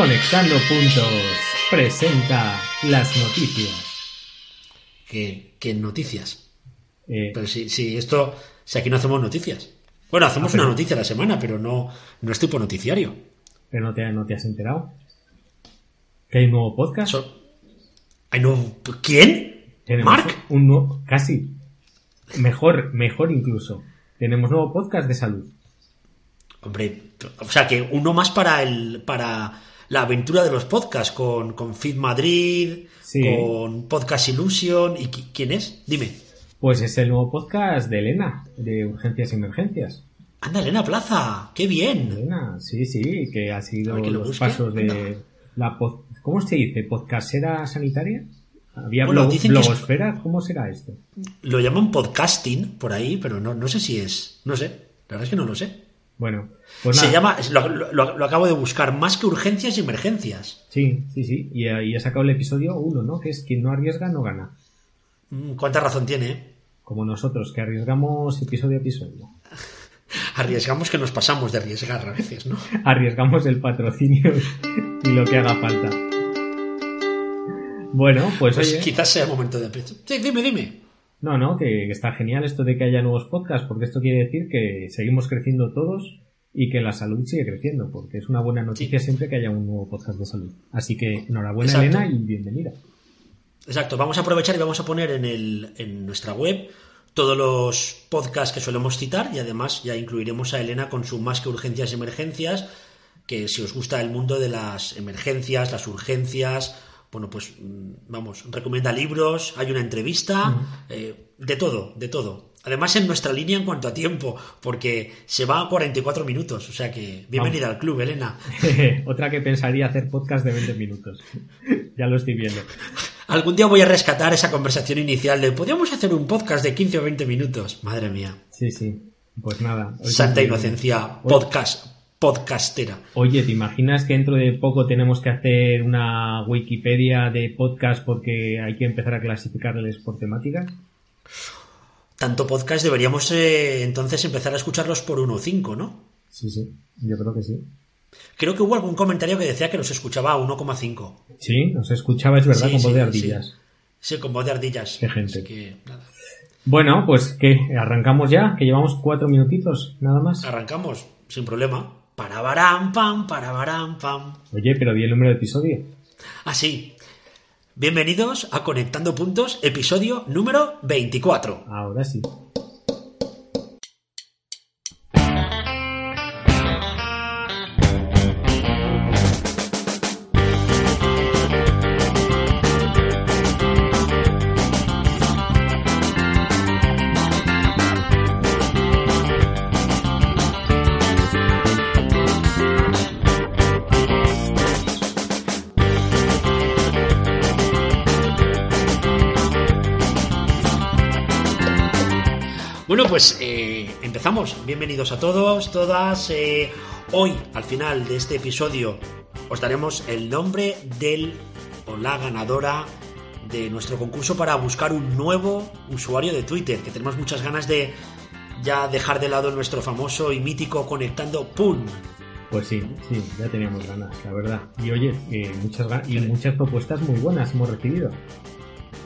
[0.00, 1.12] Conectando Puntos
[1.70, 3.84] presenta las noticias.
[5.06, 6.48] ¿Qué, qué noticias?
[7.06, 8.34] Eh, Pero si, si esto,
[8.64, 9.68] si aquí no hacemos noticias.
[10.10, 11.90] Bueno, hacemos Ah, pero- una noticia a la semana, pero no,
[12.22, 13.14] no es tipo noticiario.
[13.68, 14.90] pero no te, no te has enterado.
[16.30, 17.12] ¿Que hay un nuevo podcast?
[17.12, 17.36] So-
[18.30, 19.74] Ay, no, ¿Quién?
[20.02, 20.34] ¿Mark?
[20.48, 21.50] Un nuevo, casi.
[22.38, 23.82] Mejor, mejor incluso.
[24.18, 25.44] Tenemos nuevo podcast de salud.
[26.62, 27.02] Hombre,
[27.38, 31.74] o sea que uno más para el para la aventura de los podcasts con, con
[31.74, 33.22] Fit Madrid, Sí.
[33.22, 34.96] con Podcast Illusion.
[34.96, 35.82] ¿Y qui- quién es?
[35.86, 36.10] Dime.
[36.58, 40.04] Pues es el nuevo podcast de Elena, de Urgencias y Emergencias.
[40.42, 42.12] Anda, Elena Plaza, qué bien.
[42.12, 43.60] Elena, sí, sí, que ha
[43.96, 44.44] ver, que lo los busque.
[44.44, 45.18] pasos de
[45.56, 46.84] la pod- ¿Cómo se dice?
[46.84, 48.24] ¿Podcastera sanitaria?
[48.76, 49.66] ¿Había Bueno, blog- dicen es-?
[50.22, 50.92] ¿Cómo será esto?
[51.42, 54.40] Lo llaman podcasting por ahí, pero no, no sé si es.
[54.44, 54.66] No sé.
[55.08, 55.89] La verdad es que no lo sé.
[56.20, 56.48] Bueno,
[56.82, 57.12] pues Se nada.
[57.14, 60.66] llama, lo, lo- lo acabo de buscar, más que urgencias y emergencias.
[60.68, 61.50] Sí, sí, sí.
[61.54, 63.18] Y, eh, y ha sacado el episodio 1, ¿no?
[63.18, 64.50] Que es quien no arriesga no gana.
[65.30, 66.26] Mm, ¿Cuánta razón tiene?
[66.30, 66.52] eh?
[66.84, 69.30] Como nosotros, que arriesgamos episodio a episodio.
[70.36, 72.58] Arriesgamos que nos pasamos de arriesgar a veces, ¿no?
[72.84, 74.30] Arriesgamos el patrocinio
[75.04, 75.88] y lo que haga falta.
[77.92, 79.70] Bueno, pues, Pues oye, quizás sea el momento de.
[80.04, 80.79] Sí, dime, dime.
[81.20, 84.48] No, no, que, está genial esto de que haya nuevos podcasts, porque esto quiere decir
[84.48, 86.20] que seguimos creciendo todos
[86.52, 89.66] y que la salud sigue creciendo, porque es una buena noticia siempre que haya un
[89.66, 90.52] nuevo podcast de salud.
[90.72, 91.98] Así que enhorabuena, Exacto.
[91.98, 92.72] Elena, y bienvenida.
[93.66, 96.68] Exacto, vamos a aprovechar y vamos a poner en, el, en nuestra web
[97.14, 101.40] todos los podcasts que solemos citar y además ya incluiremos a Elena con su Más
[101.40, 102.68] que urgencias y emergencias,
[103.26, 106.80] que si os gusta el mundo de las emergencias, las urgencias,
[107.12, 112.50] bueno, pues mm, vamos, recomienda libros, hay una entrevista, eh, de todo, de todo.
[112.62, 116.72] Además en nuestra línea en cuanto a tiempo, porque se va a 44 minutos, o
[116.72, 118.38] sea que bienvenida al club, Elena.
[119.06, 121.20] Otra que pensaría hacer podcast de 20 minutos.
[121.96, 122.60] ya lo estoy viendo.
[123.28, 126.98] Algún día voy a rescatar esa conversación inicial de podríamos hacer un podcast de 15
[126.98, 127.78] o 20 minutos.
[127.82, 128.36] Madre mía.
[128.50, 129.10] Sí, sí.
[129.40, 129.96] Pues nada.
[130.02, 131.89] Santa inocencia, podcast,
[132.20, 132.98] podcastera.
[133.14, 138.60] Oye, ¿te imaginas que dentro de poco tenemos que hacer una Wikipedia de podcast porque
[138.60, 140.70] hay que empezar a clasificarles por temáticas?
[142.18, 145.98] Tanto podcast deberíamos eh, entonces empezar a escucharlos por 1 o 5, ¿no?
[146.28, 146.70] Sí, sí,
[147.00, 147.64] yo creo que sí.
[148.36, 151.14] Creo que hubo algún comentario que decía que los escuchaba a 1,5.
[151.38, 153.54] Sí, nos escuchaba, es verdad, Sí, con voz sí, de ardillas.
[153.98, 154.98] Sí, con voz de ardillas.
[155.00, 155.38] Qué gente.
[155.38, 156.04] Así que, nada.
[156.66, 160.44] Bueno, pues que arrancamos ya, que llevamos cuatro minutitos, nada más.
[160.44, 161.99] Arrancamos, sin problema.
[162.20, 164.34] Para baram, pam, para baram, pam.
[164.52, 165.86] Oye, pero di el número de episodio.
[166.44, 166.92] Así.
[167.74, 171.64] Bienvenidos a Conectando Puntos, episodio número 24.
[171.66, 172.20] Ahora sí.
[204.64, 206.30] Bienvenidos a todos, todas.
[206.30, 206.72] Eh,
[207.12, 208.98] hoy, al final de este episodio,
[209.50, 211.34] os daremos el nombre del
[211.84, 212.86] o la ganadora
[213.50, 217.92] de nuestro concurso para buscar un nuevo usuario de Twitter, que tenemos muchas ganas de
[218.62, 221.84] ya dejar de lado nuestro famoso y mítico conectando PUN.
[222.50, 224.62] Pues sí, sí, ya teníamos ganas, la verdad.
[224.82, 228.10] Y oye, eh, muchas y muchas propuestas muy buenas hemos recibido.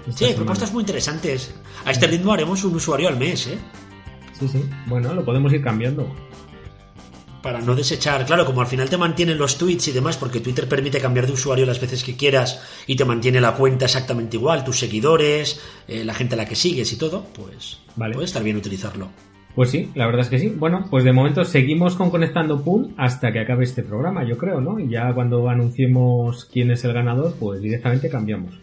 [0.06, 0.37] Sí, semana.
[0.37, 1.56] propuestas muy interesantes.
[1.84, 3.59] A este ritmo haremos un usuario al mes, ¿eh?
[4.39, 4.65] Sí, sí.
[4.87, 6.09] Bueno, lo podemos ir cambiando.
[7.43, 10.67] Para no desechar, claro, como al final te mantienen los tweets y demás, porque Twitter
[10.67, 14.65] permite cambiar de usuario las veces que quieras y te mantiene la cuenta exactamente igual,
[14.65, 18.15] tus seguidores, eh, la gente a la que sigues y todo, pues Vale.
[18.15, 19.10] puede estar bien utilizarlo.
[19.54, 20.48] Pues sí, la verdad es que sí.
[20.48, 24.60] Bueno, pues de momento seguimos con Conectando Pool hasta que acabe este programa, yo creo,
[24.60, 24.80] ¿no?
[24.80, 28.54] Y ya cuando anunciemos quién es el ganador, pues directamente cambiamos.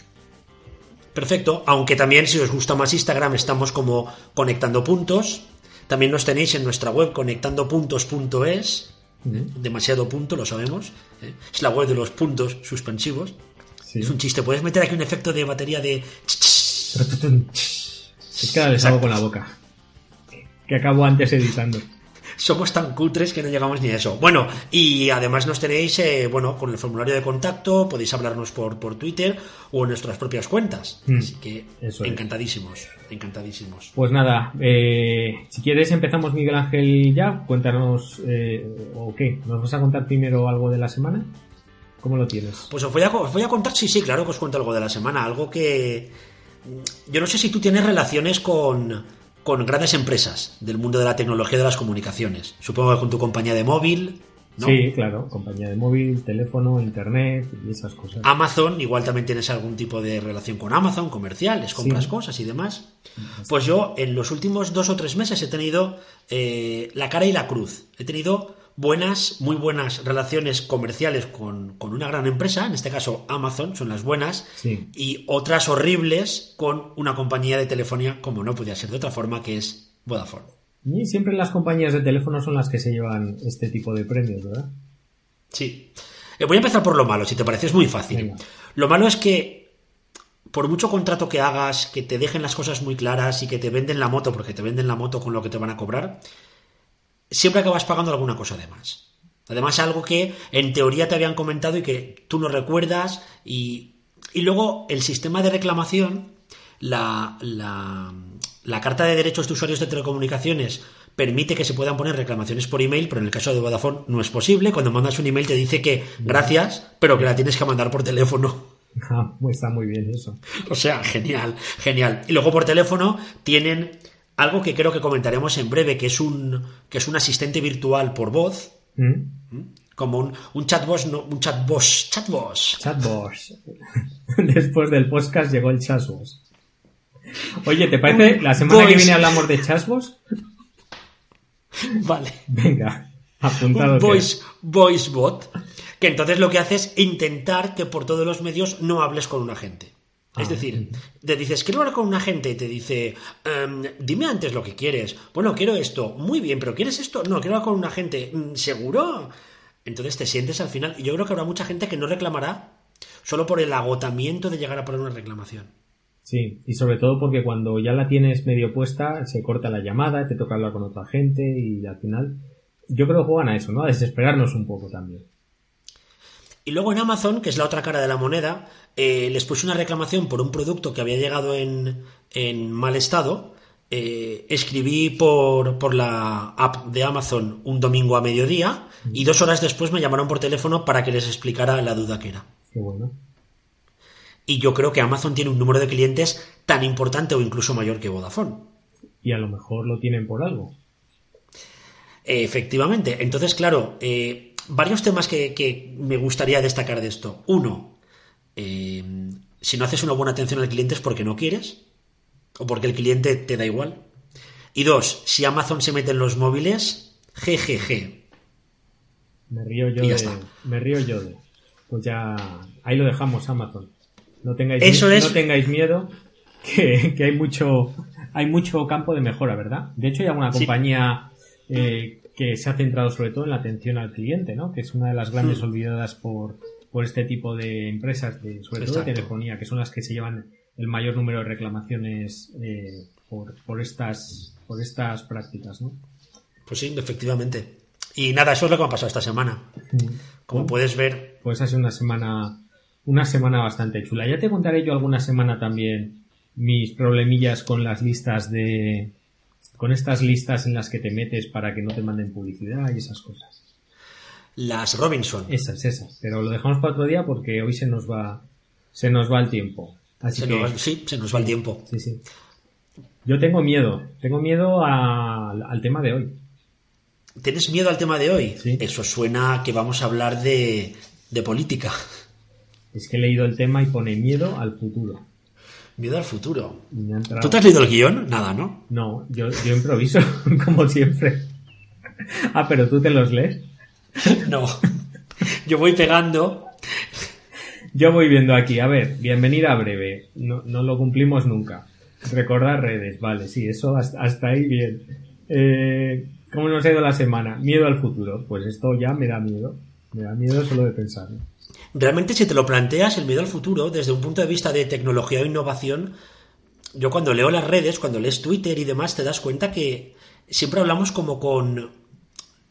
[1.14, 5.48] Perfecto, aunque también si os gusta más Instagram estamos como conectando puntos.
[5.92, 8.94] También nos tenéis en nuestra web conectandopuntos.es.
[9.26, 9.44] ¿eh?
[9.58, 10.94] Demasiado punto, lo sabemos.
[11.22, 11.34] ¿eh?
[11.54, 13.34] Es la web de los puntos suspensivos.
[13.84, 14.00] Sí.
[14.00, 14.42] Es un chiste.
[14.42, 15.98] Puedes meter aquí un efecto de batería de...
[15.98, 17.34] Es
[18.54, 19.58] que ahora les hago con la boca.
[20.66, 21.78] Que acabo antes editando.
[22.38, 24.18] Somos tan cutres que no llegamos ni a eso.
[24.18, 28.80] Bueno, y además nos tenéis, eh, bueno, con el formulario de contacto, podéis hablarnos por,
[28.80, 29.38] por Twitter
[29.72, 31.04] o en nuestras propias cuentas.
[31.08, 32.12] Mm, Así que eso es.
[32.12, 33.92] encantadísimos, encantadísimos.
[33.96, 39.74] Pues nada, eh, si quieres empezamos Miguel Ángel ya, cuéntanos, eh, o qué, ¿nos vas
[39.74, 41.24] a contar primero algo de la semana?
[42.02, 42.68] ¿Cómo lo tienes?
[42.72, 44.74] Pues os voy, a, os voy a contar, sí, sí, claro que os cuento algo
[44.74, 46.10] de la semana, algo que...
[47.12, 49.04] Yo no sé si tú tienes relaciones con,
[49.44, 52.56] con grandes empresas del mundo de la tecnología y de las comunicaciones.
[52.60, 54.22] Supongo que con tu compañía de móvil,
[54.58, 54.68] ¿no?
[54.68, 58.20] Sí, claro, compañía de móvil, teléfono, internet y esas cosas.
[58.24, 62.10] Amazon, igual también tienes algún tipo de relación con Amazon, comerciales, compras Sí.
[62.10, 62.90] cosas y demás.
[63.50, 65.98] Pues yo en los últimos dos o tres meses he tenido
[66.30, 67.86] eh, la cara y la cruz.
[67.98, 73.26] He tenido buenas, muy buenas relaciones comerciales con, con una gran empresa, en este caso
[73.30, 74.90] Amazon, son las buenas, Sí.
[74.96, 79.44] y otras horribles con una compañía de telefonía, como no podía ser de otra forma,
[79.44, 80.46] que es Vodafone.
[80.84, 84.44] Y siempre las compañías de teléfono son las que se llevan este tipo de premios,
[84.44, 84.70] ¿verdad?
[85.50, 85.94] Sí.
[86.40, 88.18] Eh, voy a empezar por lo malo, si te parece, es muy fácil.
[88.18, 88.36] Venga.
[88.74, 89.76] Lo malo es que,
[90.50, 93.70] por mucho contrato que hagas, que te dejen las cosas muy claras y que te
[93.70, 96.20] venden la moto, porque te venden la moto con lo que te van a cobrar,
[97.32, 99.08] siempre acabas pagando alguna cosa de más.
[99.50, 103.26] Además, algo que en teoría te habían comentado y que tú no recuerdas.
[103.44, 103.96] Y,
[104.34, 106.32] y luego el sistema de reclamación,
[106.80, 108.14] la, la,
[108.64, 110.82] la Carta de Derechos de Usuarios de Telecomunicaciones
[111.16, 114.22] permite que se puedan poner reclamaciones por email, pero en el caso de Vodafone no
[114.22, 114.72] es posible.
[114.72, 118.04] Cuando mandas un email te dice que gracias, pero que la tienes que mandar por
[118.04, 118.66] teléfono.
[119.10, 120.38] Ah, pues está muy bien eso.
[120.70, 122.22] O sea, genial, genial.
[122.28, 124.00] Y luego por teléfono tienen
[124.42, 128.14] algo que creo que comentaremos en breve, que es un, que es un asistente virtual
[128.14, 129.22] por voz, ¿Mm?
[129.96, 132.56] como un, un chatbot, no, un chatbot, chatbot.
[132.56, 133.54] Chatbots.
[134.38, 136.42] Después del podcast llegó el Chasbos.
[137.66, 138.42] Oye, ¿te parece?
[138.42, 140.18] La semana que viene hablamos de Chasbos.
[142.04, 142.34] Vale.
[142.48, 143.94] Venga, apuntado.
[143.94, 145.52] Un voice, voice bot,
[146.00, 149.42] que entonces lo que hace es intentar que por todos los medios no hables con
[149.42, 149.94] un agente.
[150.38, 150.90] Es Ah, decir,
[151.26, 154.76] te dices, quiero hablar con un agente y te dice, "Em, dime antes lo que
[154.76, 155.18] quieres.
[155.34, 156.10] Bueno, quiero esto.
[156.18, 157.24] Muy bien, pero ¿quieres esto?
[157.24, 158.32] No, quiero hablar con un agente.
[158.34, 159.30] "Mm, ¿Seguro?
[159.84, 162.78] Entonces te sientes al final, y yo creo que habrá mucha gente que no reclamará
[163.24, 165.66] solo por el agotamiento de llegar a poner una reclamación.
[166.24, 170.28] Sí, y sobre todo porque cuando ya la tienes medio puesta, se corta la llamada,
[170.28, 172.38] te toca hablar con otra gente y al final
[172.88, 173.84] yo creo que juegan a eso, ¿no?
[173.84, 175.24] A desesperarnos un poco también.
[176.64, 179.66] Y luego en Amazon, que es la otra cara de la moneda, eh, les puse
[179.66, 183.56] una reclamación por un producto que había llegado en, en mal estado.
[183.90, 189.60] Eh, escribí por, por la app de Amazon un domingo a mediodía y dos horas
[189.60, 192.46] después me llamaron por teléfono para que les explicara la duda que era.
[192.72, 193.12] Qué bueno.
[194.46, 198.00] Y yo creo que Amazon tiene un número de clientes tan importante o incluso mayor
[198.00, 198.56] que Vodafone.
[199.22, 200.74] Y a lo mejor lo tienen por algo.
[202.24, 203.18] Eh, efectivamente.
[203.22, 207.44] Entonces, claro, eh, varios temas que, que me gustaría destacar de esto.
[207.48, 207.98] Uno,
[208.56, 209.04] eh,
[209.62, 211.84] si no haces una buena atención al cliente es porque no quieres
[212.60, 214.02] o porque el cliente te da igual.
[214.74, 218.24] Y dos, si Amazon se mete en los móviles, jejeje.
[219.50, 220.16] Me río yo Y ya de.
[220.16, 220.40] está.
[220.64, 221.36] Me río yo de.
[221.90, 222.36] Pues ya.
[222.84, 223.90] Ahí lo dejamos, Amazon.
[224.44, 226.10] No tengáis, Eso mi- es- no tengáis miedo,
[226.76, 227.94] que, que hay mucho.
[228.34, 229.92] Hay mucho campo de mejora, ¿verdad?
[229.98, 230.60] De hecho, hay alguna Sí.
[230.60, 231.32] compañía
[231.68, 234.72] eh, que se ha centrado sobre todo en la atención al cliente, ¿no?
[234.72, 235.66] Que es una de las grandes Hmm.
[235.66, 236.58] olvidadas por,
[236.92, 239.14] por este tipo de empresas, de, sobre todo de Exacto.
[239.14, 240.46] telefonía, que son las que se llevan
[240.78, 245.92] el mayor número de reclamaciones eh, por, por estas por estas prácticas, ¿no?
[246.66, 247.78] Pues sí, efectivamente.
[248.16, 249.64] Y nada, eso es lo que me ha pasado esta semana.
[250.46, 252.58] Como Bueno, puedes ver, Pues ha sido una semana,
[253.06, 254.28] una semana bastante chula.
[254.28, 256.24] Ya te contaré yo alguna semana también
[256.56, 259.12] mis problemillas con las listas de,
[259.82, 263.00] con estas listas en las que te metes para que no te manden publicidad y
[263.00, 263.64] esas cosas.
[264.56, 265.46] las Robinson.
[265.50, 266.20] Esas, esas.
[266.22, 268.44] Pero lo dejamos para otro día porque hoy se nos va,
[268.92, 269.96] se nos va el tiempo.
[270.20, 271.84] Así Se que, nos va- sí, se nos va el tiempo.
[271.90, 272.22] sí, sí.
[273.26, 276.36] Yo tengo miedo, tengo miedo a- al tema de hoy.
[277.42, 278.56] ¿Tienes miedo al tema de hoy?
[278.62, 278.78] Sí.
[278.80, 280.94] Eso suena a que vamos a hablar de,
[281.32, 281.92] de política.
[282.94, 285.26] Es que he leído el tema y pone miedo al futuro.
[286.02, 286.82] Miedo al futuro.
[287.42, 288.28] ¿Tú te has leído el guion?
[288.28, 288.86] Nada, ¿no?
[288.90, 290.20] No, yo, yo improviso,
[290.66, 291.44] como siempre.
[292.56, 293.62] Ah, pero tú te los lees.
[294.50, 294.66] No.
[295.68, 296.66] Yo voy pegando.
[297.94, 300.30] Yo voy viendo aquí, a ver, bienvenida breve.
[300.34, 301.86] No, no lo cumplimos nunca.
[302.32, 305.04] Recordar redes, vale, sí, eso hasta, hasta ahí bien.
[305.50, 307.58] Eh, ¿Cómo nos ha ido la semana?
[307.58, 308.44] Miedo al futuro.
[308.48, 309.76] Pues esto ya me da miedo.
[310.14, 311.38] Me da miedo solo de pensarlo.
[311.94, 314.86] Realmente, si te lo planteas, el miedo al futuro, desde un punto de vista de
[314.86, 316.14] tecnología o innovación,
[316.94, 320.14] yo cuando leo las redes, cuando lees Twitter y demás, te das cuenta que
[320.48, 321.92] siempre hablamos como con,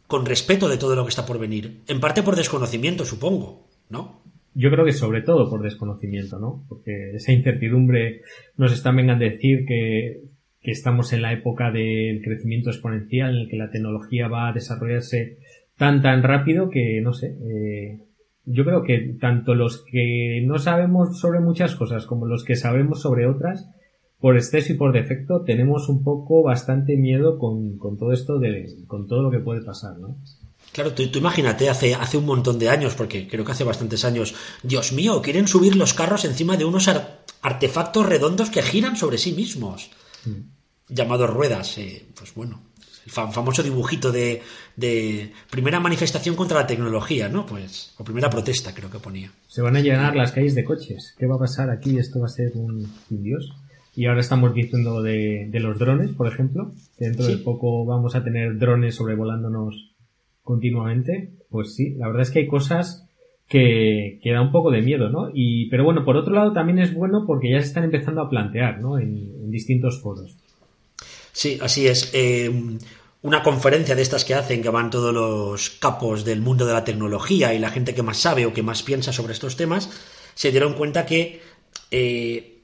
[0.06, 1.82] con respeto de todo lo que está por venir.
[1.88, 4.22] En parte por desconocimiento, supongo, ¿no?
[4.54, 6.64] Yo creo que sobre todo por desconocimiento, ¿no?
[6.68, 8.22] Porque esa incertidumbre
[8.56, 10.22] nos está vengan a decir que,
[10.60, 14.52] que estamos en la época del crecimiento exponencial en el que la tecnología va a
[14.52, 15.38] desarrollarse
[15.76, 18.00] tan tan rápido que, no sé, eh,
[18.44, 23.00] yo creo que tanto los que no sabemos sobre muchas cosas como los que sabemos
[23.00, 23.68] sobre otras,
[24.18, 28.84] por exceso y por defecto, tenemos un poco bastante miedo con, con todo esto de,
[28.86, 30.18] con todo lo que puede pasar, ¿no?
[30.72, 34.34] Claro, tú, imagínate hace, hace un montón de años, porque creo que hace bastantes años,
[34.62, 36.88] Dios mío, quieren subir los carros encima de unos
[37.42, 39.90] artefactos redondos que giran sobre sí mismos,
[40.26, 40.94] mm.
[40.94, 41.78] llamados ruedas.
[41.78, 42.62] Eh, pues bueno,
[43.04, 44.42] el famoso dibujito de,
[44.76, 47.46] de, primera manifestación contra la tecnología, ¿no?
[47.46, 49.30] Pues, o primera protesta, creo que ponía.
[49.48, 51.14] Se van a llenar las calles de coches.
[51.18, 51.98] ¿Qué va a pasar aquí?
[51.98, 53.52] Esto va a ser un, dios.
[53.94, 56.72] Y ahora estamos diciendo de, de los drones, por ejemplo.
[56.98, 59.90] dentro de poco vamos a tener drones sobrevolándonos
[60.42, 63.06] continuamente, pues sí, la verdad es que hay cosas
[63.48, 65.30] que, que da un poco de miedo, ¿no?
[65.32, 68.28] Y, pero bueno, por otro lado también es bueno porque ya se están empezando a
[68.28, 68.98] plantear, ¿no?
[68.98, 70.36] En, distintos foros.
[71.32, 72.10] Sí, así es.
[72.12, 72.50] Eh,
[73.22, 76.84] una conferencia de estas que hacen, que van todos los capos del mundo de la
[76.84, 79.90] tecnología y la gente que más sabe o que más piensa sobre estos temas,
[80.34, 81.42] se dieron cuenta que
[81.90, 82.60] eh,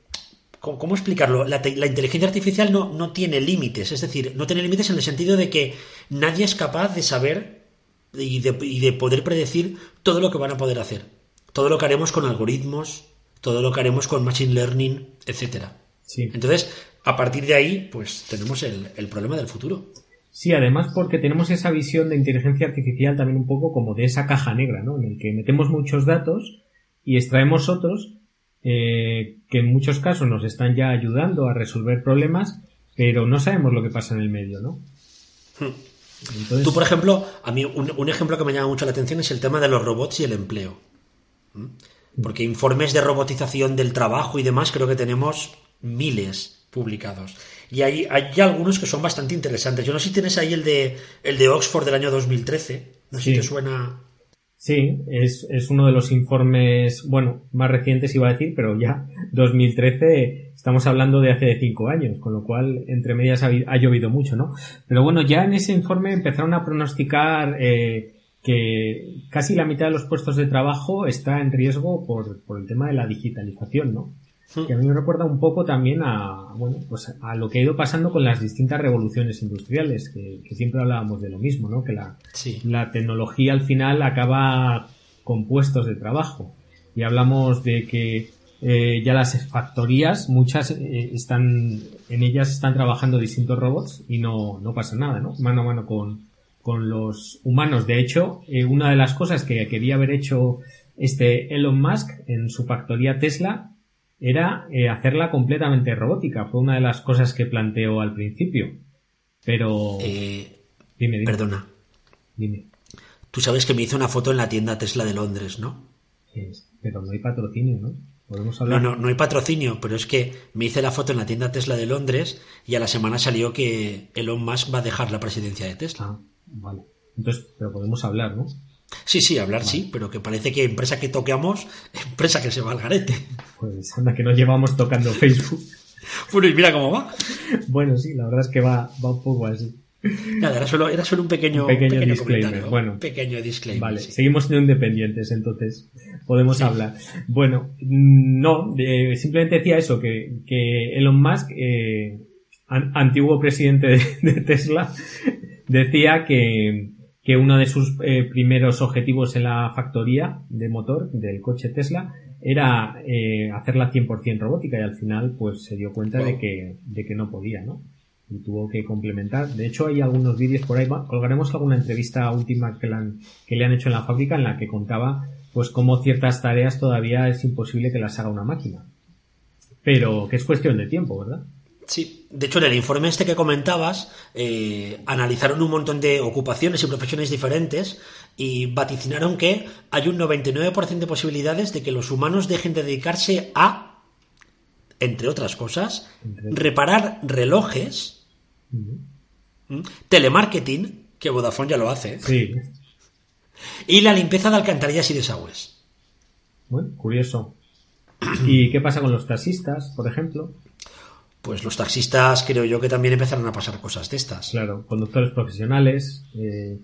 [0.74, 1.44] ¿Cómo explicarlo?
[1.44, 5.36] La, inteligencia artificial no, no, tiene límites, es decir, no tiene límites en el sentido
[5.36, 5.76] de que
[6.08, 7.66] nadie es capaz de saber
[8.12, 11.04] y de, poder predecir todo lo que van a poder hacer.
[11.52, 13.04] Todo lo que haremos con algoritmos,
[13.40, 15.76] todo lo que haremos con machine learning, etcétera.
[16.02, 16.30] Sí.
[16.34, 16.68] Entonces,
[17.06, 19.86] a partir de ahí, pues tenemos el, el, problema del futuro.
[20.32, 24.26] Sí, además porque tenemos esa visión de inteligencia artificial también un poco como de esa
[24.26, 24.98] caja negra, ¿no?
[24.98, 26.64] En el que metemos muchos datos
[27.04, 28.14] y extraemos otros
[28.64, 32.60] eh, que en muchos casos nos están ya ayudando a resolver problemas,
[32.96, 34.80] pero no sabemos lo que pasa en el medio, ¿no?
[35.60, 36.64] Hmm.
[36.64, 39.38] Tú, por ejemplo, a mí un, ejemplo que me llama mucho la atención es el
[39.38, 40.76] tema de los robots y el empleo.
[41.54, 41.66] ¿Mm?
[42.20, 47.36] Porque informes de robotización del trabajo y demás creo que tenemos miles publicados.
[47.70, 49.84] Y hay, hay algunos que son bastante interesantes.
[49.84, 52.92] Yo no sé si tienes ahí el de, el de Oxford del año 2013.
[53.10, 54.00] No sé si te suena.
[54.56, 59.06] Sí, es, es uno de los informes, bueno, más recientes iba a decir, pero ya
[59.32, 64.34] 2013 estamos hablando de hace cinco años, con lo cual entre medias ha, llovido mucho,
[64.34, 64.54] ¿no?
[64.88, 69.92] Pero bueno, ya en ese informe empezaron a pronosticar eh, que casi la mitad de
[69.92, 74.14] los puestos de trabajo está en riesgo por, por el tema de la digitalización, ¿no?
[74.54, 77.62] Que a mí me recuerda un poco también a, bueno, pues a lo que ha
[77.62, 81.84] ido pasando con las distintas revoluciones industriales, que, siempre hablábamos de lo mismo, ¿no?
[81.84, 82.16] Que la,
[82.64, 84.88] la tecnología al final acaba
[85.24, 86.54] con puestos de trabajo.
[86.94, 88.30] Y hablamos de que
[88.62, 94.58] eh, ya las factorías, muchas eh, están, en ellas están trabajando distintos robots y no,
[94.60, 95.34] no pasa nada, ¿no?
[95.38, 96.28] Mano a mano con,
[96.62, 97.86] con los humanos.
[97.86, 100.60] De hecho, eh, una de las cosas que quería haber hecho
[100.96, 103.72] este Elon Musk en su factoría Tesla
[104.18, 106.46] era eh, hacerla completamente robótica.
[106.46, 108.74] Fue una de las cosas que planteó al principio.
[109.44, 109.98] Pero...
[110.00, 110.62] Eh,
[110.98, 111.30] dime, dime.
[111.30, 111.66] Perdona.
[112.36, 112.66] Dime.
[113.30, 115.86] Tú sabes que me hice una foto en la tienda Tesla de Londres, ¿no?
[116.82, 117.94] pero no hay patrocinio, ¿no?
[118.28, 118.82] ¿Podemos hablar?
[118.82, 121.52] No, no, no hay patrocinio, pero es que me hice la foto en la tienda
[121.52, 125.20] Tesla de Londres y a la semana salió que Elon Musk va a dejar la
[125.20, 126.06] presidencia de Tesla.
[126.06, 126.82] Ah, vale.
[127.16, 128.46] Entonces, pero podemos hablar, ¿no?
[129.04, 131.66] Sí, sí, hablar sí, pero que parece que empresa que toqueamos,
[132.10, 133.14] empresa que se va al garete.
[133.58, 135.60] Pues anda, que nos llevamos tocando Facebook.
[136.32, 137.14] bueno, y mira cómo va.
[137.68, 139.74] Bueno, sí, la verdad es que va, va un poco así.
[140.38, 142.64] Nada, era solo, era solo un pequeño, pequeño, disclaimer.
[142.64, 143.80] Bueno, pequeño disclaimer.
[143.80, 145.90] Vale, seguimos siendo independientes, entonces
[146.26, 146.94] podemos hablar.
[147.26, 148.74] Bueno, no,
[149.16, 152.20] simplemente decía eso, que, que Elon Musk, eh,
[152.68, 154.92] antiguo presidente de Tesla,
[155.66, 156.90] decía que,
[157.26, 162.14] que uno de sus eh, primeros objetivos en la factoría de motor del coche Tesla
[162.40, 167.04] era eh, hacerla 100% robótica y al final pues se dio cuenta de, que, de
[167.04, 167.82] que no podía, ¿no?
[168.30, 169.48] Y tuvo que complementar.
[169.48, 172.88] De hecho hay algunos vídeos por ahí, colgaremos alguna entrevista última que,
[173.48, 176.78] que le han hecho en la fábrica en la que contaba pues cómo ciertas tareas
[176.78, 178.84] todavía es imposible que las haga una máquina.
[179.82, 181.44] Pero que es cuestión de tiempo, ¿verdad?
[181.86, 186.82] Sí, de hecho en el informe este que comentabas eh, analizaron un montón de ocupaciones
[186.82, 188.00] y profesiones diferentes
[188.36, 193.52] y vaticinaron que hay un 99% de posibilidades de que los humanos dejen de dedicarse
[193.54, 194.02] a,
[194.98, 198.26] entre otras cosas, reparar relojes,
[200.08, 202.18] telemarketing, que Vodafone ya lo hace,
[203.86, 205.76] y la limpieza de alcantarillas y desagües.
[206.68, 207.54] Bueno, curioso.
[208.46, 210.52] ¿Y qué pasa con los taxistas, por ejemplo?
[211.46, 214.50] Pues los taxistas creo yo que también empezaron a pasar cosas de estas.
[214.50, 216.24] Claro, conductores profesionales.
[216.34, 216.80] Eh,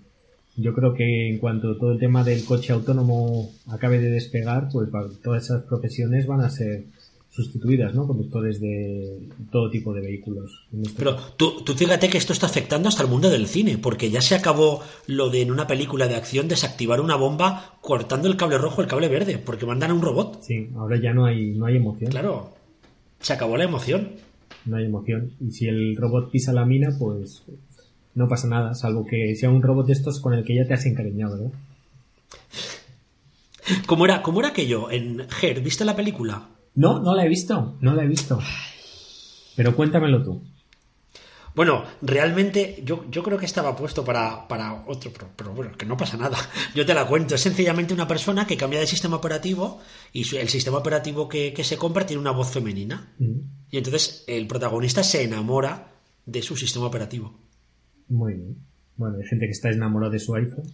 [0.55, 4.89] yo creo que en cuanto todo el tema del coche autónomo acabe de despegar, pues
[5.21, 6.85] todas esas profesiones van a ser
[7.29, 8.07] sustituidas, ¿no?
[8.07, 10.65] Conductores de todo tipo de vehículos.
[10.71, 14.11] Este Pero tú, tú fíjate que esto está afectando hasta el mundo del cine, porque
[14.11, 18.37] ya se acabó lo de en una película de acción desactivar una bomba cortando el
[18.37, 20.41] cable rojo el cable verde, porque mandan a un robot.
[20.41, 22.11] Sí, ahora ya no hay, no hay emoción.
[22.11, 22.53] Claro,
[23.19, 24.11] se acabó la emoción.
[24.65, 25.31] No hay emoción.
[25.39, 27.43] Y si el robot pisa la mina, pues
[28.15, 30.73] no pasa nada, salvo que sea un robot de estos con el que ya te
[30.73, 31.51] has encariñado, ¿no?
[33.85, 34.91] ¿Cómo era, cómo era aquello?
[34.91, 36.49] En Her, ¿viste la película?
[36.75, 38.39] No, no la he visto, no la he visto.
[39.55, 40.41] Pero cuéntamelo tú.
[41.55, 45.95] Bueno, realmente yo, yo creo que estaba puesto para, para otro, pero, bueno, que no
[45.95, 46.37] pasa nada.
[46.75, 47.35] Yo te la cuento.
[47.35, 49.79] Es sencillamente una persona que cambia de sistema operativo
[50.11, 53.13] y el sistema operativo que, se compra tiene una voz femenina.
[53.19, 53.39] Mm.
[53.69, 55.91] Y entonces el protagonista se enamora
[56.25, 57.33] de su sistema operativo.
[58.09, 58.57] Muy bien.
[58.95, 60.71] Bueno, hay gente que está enamorada de su iPhone.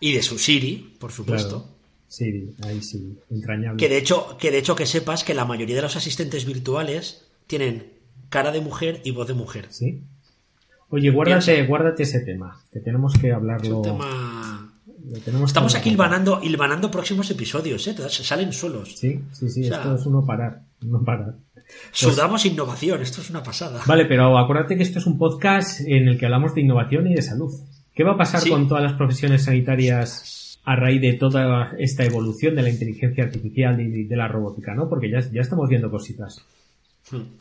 [0.00, 1.76] Y de su Siri, por supuesto.
[2.08, 3.78] Siri, ahí sí, entrañable.
[3.78, 7.26] Que de hecho, que de hecho que sepas que la mayoría de los asistentes virtuales
[7.46, 7.99] tienen
[8.30, 9.66] cara de mujer y voz de mujer.
[9.68, 10.02] Sí.
[10.88, 13.82] Oye, guárdate, guárdate ese tema, que tenemos que hablarlo.
[15.44, 17.94] Estamos aquí hilvanando, próximos episodios, ¿eh?
[18.08, 18.96] Salen solos.
[18.96, 21.34] Sí, sí, sí, esto es uno parar, no parar.
[21.92, 23.82] Sudamos innovación, esto es una pasada.
[23.86, 27.14] Vale, pero acuérdate que esto es un podcast en el que hablamos de innovación y
[27.14, 27.52] de salud.
[27.94, 32.54] ¿Qué va a pasar con todas las profesiones sanitarias a raíz de toda esta evolución
[32.54, 34.88] de la inteligencia artificial y de la robótica, ¿no?
[34.88, 36.44] Porque ya, ya estamos viendo cositas.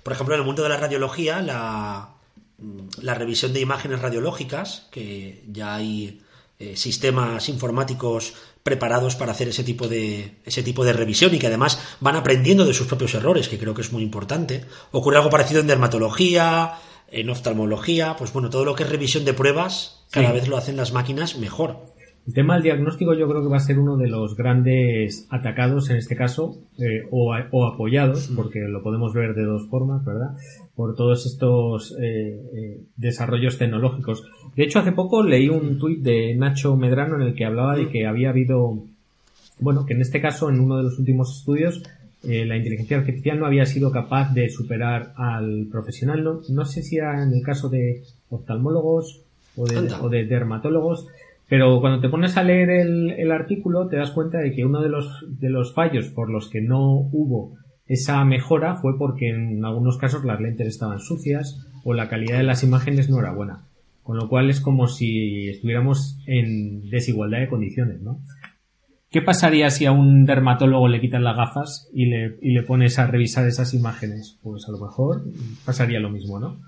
[0.03, 2.09] Por ejemplo, en el mundo de la radiología, la,
[2.57, 6.21] mm, la revisión de imágenes radiológicas, que ya hay
[6.59, 8.33] eh, sistemas informáticos
[8.63, 12.65] preparados para hacer ese tipo de ese tipo de revisión y que además van aprendiendo
[12.65, 14.65] de sus propios errores, que creo que es muy importante.
[14.91, 16.73] Ocurre algo parecido en dermatología,
[17.11, 20.75] en oftalmología, pues bueno, todo lo que es revisión de pruebas, cada vez lo hacen
[20.75, 21.88] las máquinas mejor.
[22.27, 25.89] El tema del diagnóstico yo creo que va a ser uno de los grandes atacados
[25.89, 30.35] en este caso, eh, o, apoyados, porque lo podemos ver de dos formas, ¿verdad?
[30.75, 34.23] Por todos estos eh, eh, desarrollos tecnológicos.
[34.55, 37.89] De hecho, hace poco leí un tuit de Nacho Medrano en el que hablaba de
[37.89, 38.77] que había habido,
[39.59, 41.81] bueno, que en este caso, en uno de los últimos estudios,
[42.22, 46.24] la inteligencia artificial no había sido capaz de superar al profesional.
[46.24, 49.22] No, no sé si era en el caso de oftalmólogos
[49.55, 51.07] o de, o de dermatólogos,
[51.50, 54.90] pero cuando te pones a leer el, artículo te das cuenta de que uno de
[54.90, 57.57] los, de los fallos por los que no hubo
[57.88, 62.44] esa mejora fue porque en algunos casos las lentes estaban sucias o la calidad de
[62.44, 63.66] las imágenes no era buena.
[64.03, 68.22] Con lo cual es como si estuviéramos en desigualdad de condiciones, ¿no?
[69.09, 73.00] ¿Qué pasaría si a un dermatólogo le quitan las gafas y le, y le pones
[73.00, 74.38] a revisar esas imágenes?
[74.44, 75.24] Pues a lo mejor
[75.66, 76.59] pasaría lo mismo, ¿no?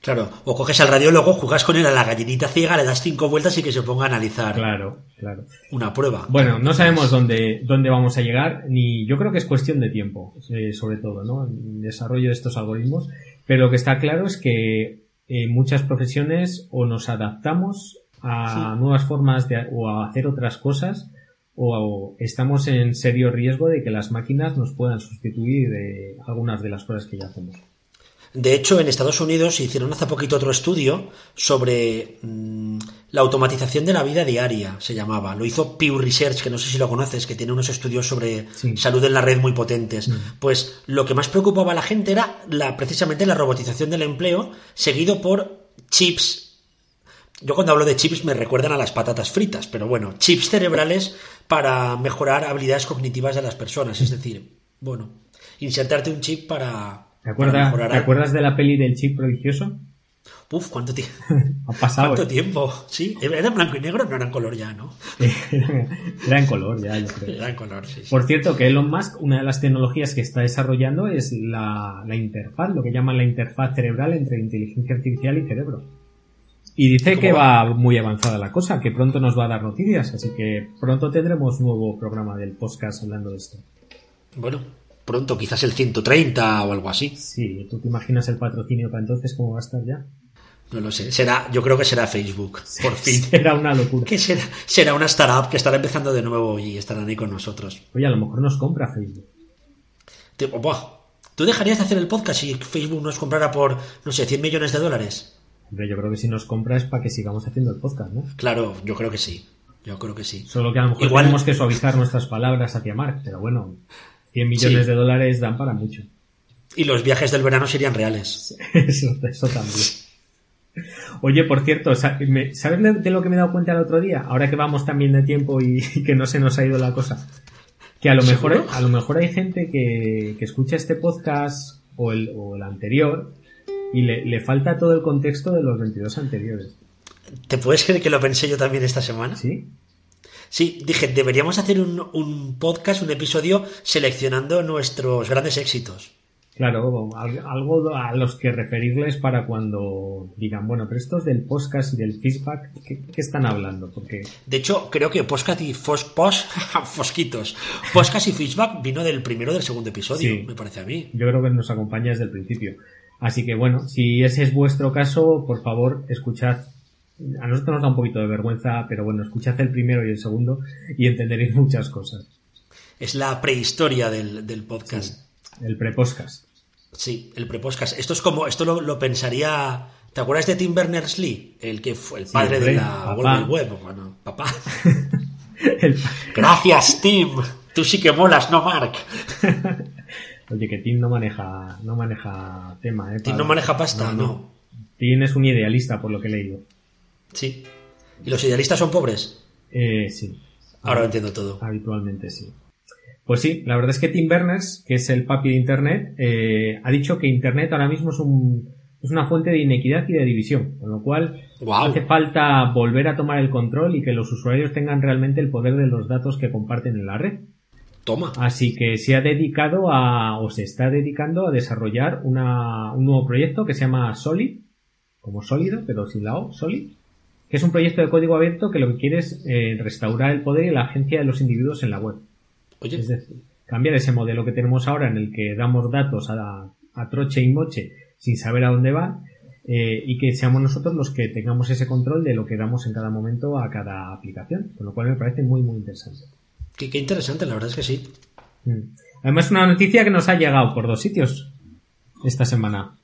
[0.00, 3.28] Claro, o coges al radiólogo, jugas con él a la gallinita ciega, le das cinco
[3.28, 4.54] vueltas y que se ponga a analizar.
[4.54, 5.44] Claro, claro.
[5.72, 6.26] Una prueba.
[6.28, 9.90] Bueno, no sabemos dónde, dónde vamos a llegar, ni yo creo que es cuestión de
[9.90, 11.46] tiempo, eh, sobre todo, ¿no?
[11.46, 13.08] El desarrollo de estos algoritmos.
[13.44, 19.04] Pero lo que está claro es que en muchas profesiones o nos adaptamos a nuevas
[19.04, 21.10] formas de, o a hacer otras cosas,
[21.54, 26.70] o estamos en serio riesgo de que las máquinas nos puedan sustituir de algunas de
[26.70, 27.56] las cosas que ya hacemos.
[28.34, 32.78] De hecho, en Estados Unidos hicieron hace poquito otro estudio sobre mm,
[33.10, 35.34] la automatización de la vida diaria, se llamaba.
[35.34, 38.48] Lo hizo Pew Research, que no sé si lo conoces, que tiene unos estudios sobre
[38.76, 40.08] salud en la red muy potentes.
[40.08, 40.16] Mm.
[40.38, 44.52] Pues lo que más preocupaba a la gente era la, precisamente la robotización del empleo,
[44.74, 46.58] seguido por chips.
[47.40, 51.14] Yo cuando hablo de chips me recuerdan a las patatas fritas, pero bueno, chips cerebrales
[51.46, 54.00] para mejorar habilidades cognitivas de las personas.
[54.00, 55.08] Es decir, bueno,
[55.60, 59.78] insertarte un chip para ¿Te, acuerdas, de la peli del chip prodigioso?
[60.50, 61.12] Uf, ¿cuánto tiempo?
[61.66, 62.08] ha pasado.
[62.08, 62.72] ¿Cuánto tiempo?
[62.86, 64.92] Sí, era blanco y negro, no era en color ya, ¿no?
[66.26, 67.36] era en color ya, yo creo.
[67.36, 70.40] Era en color, sí, Por cierto, que Elon Musk, una de las tecnologías que está
[70.40, 75.84] desarrollando es la, interfaz, lo que llaman la interfaz cerebral entre inteligencia artificial y cerebro.
[76.76, 77.64] Y dice que va?
[77.64, 81.10] va muy avanzada la cosa, que pronto nos va a dar noticias, así que pronto
[81.10, 83.58] tendremos nuevo programa del podcast hablando de esto.
[84.36, 84.60] Bueno,
[85.08, 87.16] pronto, quizás el 130 o algo así.
[87.16, 90.04] Sí, ¿tú te imaginas el patrocinio para entonces cómo va a estar ya?
[90.70, 93.22] No lo sé, será, yo creo que será Facebook, por fin.
[93.22, 94.04] Será una locura.
[94.04, 97.80] Que será, será una startup que estará empezando de nuevo y estarán ahí con nosotros.
[97.94, 99.24] Oye, a lo mejor nos compra Facebook.
[101.34, 104.72] ¿Tú dejarías de hacer el podcast si Facebook nos comprara por, no sé, 100 millones
[104.72, 105.38] de dólares?
[105.70, 108.24] Hombre, yo creo que si nos compra es para que sigamos haciendo el podcast, ¿no?
[108.36, 109.46] Claro, yo creo que sí.
[109.84, 110.44] Yo creo que sí.
[110.44, 113.76] Solo que a lo mejor tenemos que suavizar nuestras palabras hacia Mark, pero bueno,
[114.38, 116.02] 100 millones de dólares dan para mucho.
[116.76, 118.56] Y los viajes del verano serían reales.
[118.72, 120.86] Eso, también.
[121.22, 124.20] Oye, por cierto, ¿sabes de lo que me he dado cuenta el otro día?
[124.20, 127.28] Ahora que vamos también de tiempo y que no se nos ha ido la cosa.
[128.00, 132.12] Que a lo mejor, a lo mejor hay gente que, que escucha este podcast o
[132.12, 133.34] el, o el anterior
[133.92, 136.76] y le, le falta todo el contexto de los 22 anteriores.
[137.48, 139.34] ¿Te puedes creer que lo pensé yo también esta semana?
[139.34, 139.66] ¿Sí?
[140.48, 146.12] Sí, dije, deberíamos hacer un, un podcast, un episodio seleccionando nuestros grandes éxitos.
[146.56, 147.10] Claro,
[147.46, 152.20] algo a los que referirles para cuando digan, bueno, pero estos del podcast y del
[152.20, 153.92] feedback, ¿qué, qué están hablando?
[153.92, 154.22] Porque...
[154.44, 156.46] De hecho, creo que podcast y fos, pos,
[156.84, 157.54] fosquitos.
[157.92, 160.44] Podcast y feedback vino del primero o del segundo episodio, Sí.
[160.48, 161.10] me parece a mí.
[161.12, 162.74] Yo creo que nos acompaña desde el principio.
[163.20, 166.58] Así que bueno, si ese es vuestro caso, por favor, escuchad.
[167.40, 170.18] A nosotros nos da un poquito de vergüenza, pero bueno, escuchad el primero y el
[170.18, 170.60] segundo
[170.96, 172.26] y entenderéis muchas cosas.
[173.00, 175.26] Es la prehistoria del, del podcast.
[175.62, 176.44] El pre-podcast.
[176.92, 177.98] Sí, el prepodcast.
[177.98, 179.88] Esto es como, esto lo, lo pensaría.
[180.12, 181.56] ¿Te acuerdas de Tim Berners-Lee?
[181.60, 183.14] El que fue el padre hombre, de la.
[183.14, 183.78] World Web.
[183.82, 184.46] Bueno, papá.
[185.80, 185.98] El-
[186.34, 187.30] Gracias, Tim.
[187.74, 188.92] Tú sí que molas, no Mark.
[190.50, 193.20] Oye, que Tim no maneja, no maneja tema, ¿eh?
[193.20, 194.50] Tim no maneja pasta, no.
[194.96, 196.60] Tim es un idealista, por lo que he leído.
[197.32, 197.64] Sí.
[198.24, 199.44] ¿Y los idealistas son pobres?
[199.70, 200.40] Eh, sí.
[200.82, 201.58] Ahora lo entiendo todo.
[201.60, 202.52] Habitualmente sí.
[203.24, 206.80] Pues sí, la verdad es que Tim Berners, que es el papi de Internet, eh,
[206.82, 208.70] ha dicho que Internet ahora mismo es, un,
[209.02, 211.42] es una fuente de inequidad y de división, con lo cual
[211.74, 215.76] hace falta volver a tomar el control y que los usuarios tengan realmente el poder
[215.76, 217.40] de los datos que comparten en la red.
[218.04, 218.32] Toma.
[218.38, 223.26] Así que se ha dedicado a, o se está dedicando a desarrollar una, un nuevo
[223.26, 224.60] proyecto que se llama Solid,
[225.20, 226.92] como sólido, pero sin la O, Solid,
[227.48, 230.42] que es un proyecto de código abierto que lo que quiere es eh, restaurar el
[230.42, 232.16] poder y la agencia de los individuos en la web.
[232.80, 236.72] Oye, Es decir, cambiar ese modelo que tenemos ahora en el que damos datos a,
[236.94, 239.24] a troche y moche sin saber a dónde van
[239.66, 242.94] eh, y que seamos nosotros los que tengamos ese control de lo que damos en
[242.94, 246.24] cada momento a cada aplicación, con lo cual me parece muy muy interesante.
[246.76, 248.08] qué, qué interesante, la verdad es que sí.
[248.64, 248.94] Mm.
[249.22, 251.52] Además, una noticia que nos ha llegado por dos sitios
[252.24, 252.96] esta semana.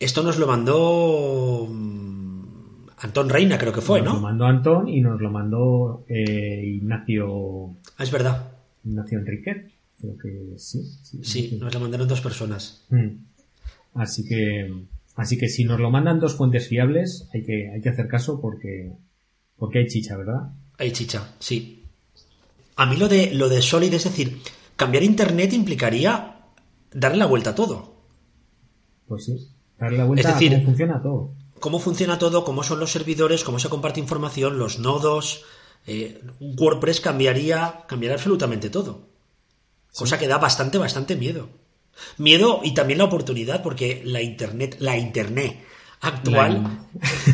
[0.00, 2.07] Esto nos lo mandó mm,
[3.00, 4.20] Antón Reina, creo que fue, nos lo ¿no?
[4.26, 8.48] mandó Antón y nos lo mandó eh, Ignacio, Ah, es verdad.
[8.84, 9.72] Ignacio Enriquez.
[10.00, 10.82] Creo que sí.
[11.22, 12.84] sí, nos lo mandaron dos personas.
[12.90, 13.08] Mm.
[13.94, 14.72] Así que,
[15.16, 18.40] así que si nos lo mandan dos fuentes fiables, hay que, hay que hacer caso
[18.40, 18.92] porque,
[19.56, 20.50] porque hay chicha, ¿verdad?
[20.78, 21.82] Hay chicha, sí.
[22.76, 24.38] A mí lo de, lo de Solid, es decir,
[24.76, 26.36] cambiar Internet implicaría
[26.92, 27.96] darle la vuelta a todo.
[29.08, 29.48] Pues sí.
[29.78, 31.34] Darle la vuelta Es decir- a cómo funciona todo.
[31.60, 35.44] Cómo funciona todo, cómo son los servidores, cómo se comparte información, los nodos.
[35.86, 39.08] eh, WordPress cambiaría, cambiaría absolutamente todo.
[39.94, 41.48] Cosa que da bastante, bastante miedo.
[42.16, 45.58] Miedo y también la oportunidad, porque la Internet, la Internet
[46.00, 46.86] actual.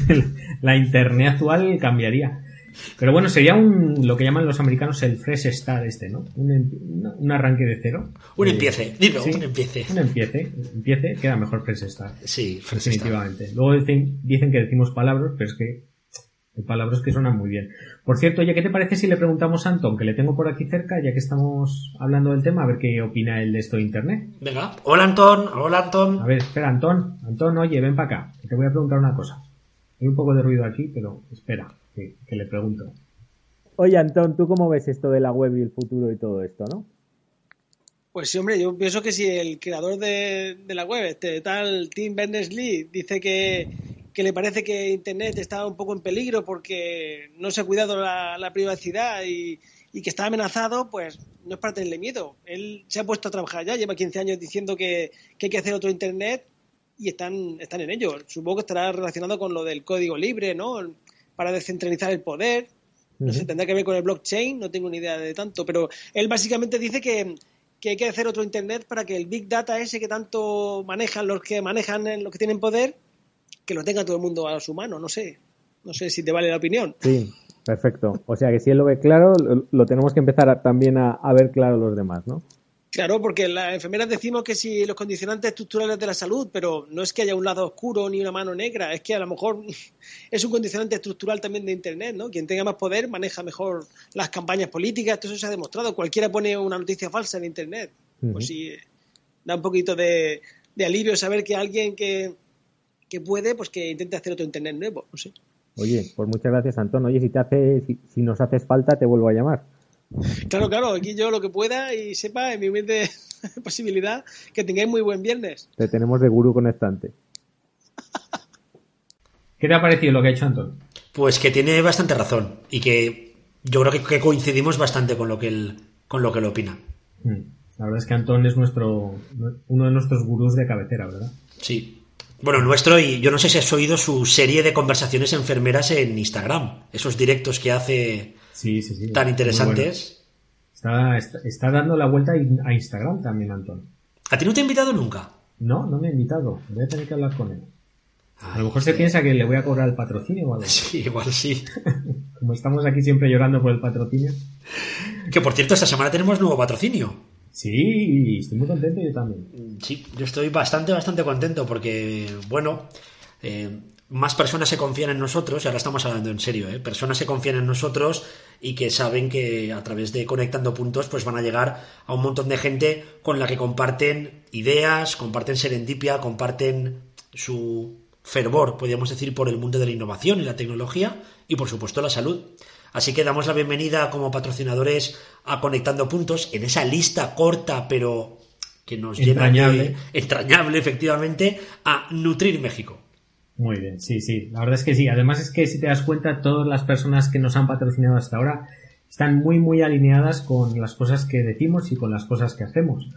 [0.09, 0.25] La,
[0.63, 2.43] la internet actual cambiaría.
[2.99, 6.25] Pero bueno, sería un, lo que llaman los americanos el fresh start este, ¿no?
[6.37, 6.71] Un, em-
[7.19, 8.09] un arranque de cero.
[8.37, 9.85] Un Eh, empiece, dilo, sí, un empiece.
[9.91, 12.17] Un empiece, empiece, queda mejor fresh start.
[12.25, 12.95] Sí, Fresh Start.
[12.95, 13.53] Definitivamente.
[13.55, 15.85] Luego dicen, dicen que decimos palabras, pero es que
[16.57, 17.71] hay palabras que suenan muy bien.
[18.05, 20.49] Por cierto, oye, ¿qué te parece si le preguntamos a Anton, que le tengo por
[20.49, 23.77] aquí cerca, ya que estamos hablando del tema, a ver qué opina él de esto
[23.77, 24.29] de Internet?
[24.41, 24.77] Venga.
[24.85, 26.25] Hola Antón, hola A Antón.
[26.27, 27.17] ver, espera, Antón.
[27.27, 29.43] Antón, oye, ven para acá, te voy a preguntar una cosa.
[30.01, 32.92] Hay un poco de ruido aquí, pero espera, que, que le pregunto.
[33.76, 36.64] Oye, Antón, ¿tú cómo ves esto de la web y el futuro y todo esto,
[36.70, 36.87] no?
[38.12, 41.90] Pues sí, hombre, yo pienso que si el creador de, de la web, este tal
[41.90, 43.68] Tim Berners-Lee, dice que,
[44.12, 48.00] que le parece que Internet está un poco en peligro porque no se ha cuidado
[48.00, 49.59] la, la privacidad y,
[49.92, 52.37] y que está amenazado, pues no es para tenerle miedo.
[52.44, 55.59] Él se ha puesto a trabajar ya, lleva 15 años diciendo que, que hay que
[55.59, 56.46] hacer otro Internet
[56.96, 58.16] y están, están en ello.
[58.26, 60.94] Supongo que estará relacionado con lo del código libre, ¿no?
[61.37, 62.68] Para descentralizar el poder.
[63.18, 65.88] No sé, tendrá que ver con el blockchain, no tengo ni idea de tanto, pero
[66.12, 67.37] él básicamente dice que,
[67.81, 71.27] que hay que hacer otro Internet para que el Big Data ese que tanto manejan
[71.29, 72.97] los que manejan, eh, los que tienen poder,
[73.64, 75.38] que lo tenga todo el mundo a su mano, no sé.
[75.85, 76.97] No sé si te vale la opinión.
[77.01, 77.33] Sí,
[77.64, 78.20] perfecto.
[78.27, 80.99] O sea que si él lo ve claro, lo, lo tenemos que empezar a- también
[80.99, 82.42] a, a ver claro los demás, ¿no?
[82.94, 87.02] Claro, porque las enfermeras decimos que si los condicionantes estructurales de la salud, pero no
[87.02, 89.64] es que haya un lado oscuro ni una mano negra, es que a lo mejor
[90.30, 92.30] es un condicionante estructural también de Internet, ¿no?
[92.30, 95.92] Quien tenga más poder maneja mejor las campañas políticas, todo eso se ha demostrado.
[95.96, 97.90] Cualquiera pone una noticia falsa en Internet.
[98.22, 98.35] Ujú.
[98.35, 98.70] Pues sí,
[99.44, 100.40] da un poquito de,
[100.76, 102.33] de alivio saber que alguien que,
[103.09, 105.33] que puede, pues que intente hacer otro Internet nuevo, no sé.
[105.78, 107.07] Oye, pues muchas gracias, Antón.
[107.07, 109.74] Oye, si te hace, si, si nos haces falta, te vuelvo a llamar.
[110.49, 113.11] Claro, claro, aquí yo lo que pueda y sepa, en mi humilde
[113.64, 115.69] posibilidad, que tengáis muy buen viernes.
[115.77, 117.12] Te tenemos de gurú conectante.
[119.59, 120.79] ¿Qué te ha parecido lo que ha hecho Antón?
[121.12, 125.38] Pues que tiene bastante razón y que yo creo que, que coincidimos bastante con lo
[125.38, 125.77] que él
[126.09, 126.79] con lo que lo opina.
[127.23, 127.40] Mm.
[127.79, 129.17] La verdad es que Antón es nuestro
[129.69, 131.33] uno de nuestros gurús de cabecera, ¿verdad?
[131.61, 132.03] Sí.
[132.40, 136.19] Bueno, nuestro, y yo no sé si has oído su serie de conversaciones enfermeras en
[136.19, 139.12] Instagram, esos directos que hace Sí, sí, sí.
[139.12, 140.25] tan interesantes.
[140.25, 140.25] bueno.
[140.75, 143.88] Está, está, está dando la vuelta a Instagram también, Antón.
[144.31, 145.31] ¿A ti no te he invitado nunca?
[145.59, 146.61] No, no me ha invitado.
[146.71, 147.61] Voy a tener que hablar con él.
[148.38, 150.67] A Ay, lo mejor se piensa que le voy a cobrar el patrocinio o algo.
[150.67, 151.64] Sí, igual sí.
[152.38, 154.33] Como estamos aquí siempre llorando por el patrocinio.
[155.31, 157.14] Que por cierto, esta semana tenemos nuevo patrocinio.
[157.51, 159.79] Sí, estoy muy contento yo también.
[159.81, 162.88] Sí, yo estoy bastante, bastante contento porque, bueno,
[163.43, 163.79] eh,
[164.14, 166.79] más personas se confían en nosotros, y ahora estamos hablando en serio, ¿eh?
[166.79, 168.22] personas se confían en nosotros
[168.61, 172.22] y que saben que a través de Conectando Puntos pues van a llegar a un
[172.22, 177.00] montón de gente con la que comparten ideas, comparten serendipia, comparten
[177.33, 181.68] su fervor, podríamos decir, por el mundo de la innovación y la tecnología y por
[181.68, 182.40] supuesto la salud.
[182.92, 188.38] Así que damos la bienvenida como patrocinadores a Conectando Puntos en esa lista corta pero
[188.85, 189.96] que nos llena Entrañable.
[190.12, 193.04] de entrañable efectivamente a Nutrir México.
[193.57, 194.49] Muy bien, sí, sí.
[194.53, 195.09] La verdad es que sí.
[195.09, 198.37] Además es que si te das cuenta, todas las personas que nos han patrocinado hasta
[198.37, 198.69] ahora
[199.09, 203.09] están muy, muy alineadas con las cosas que decimos y con las cosas que hacemos.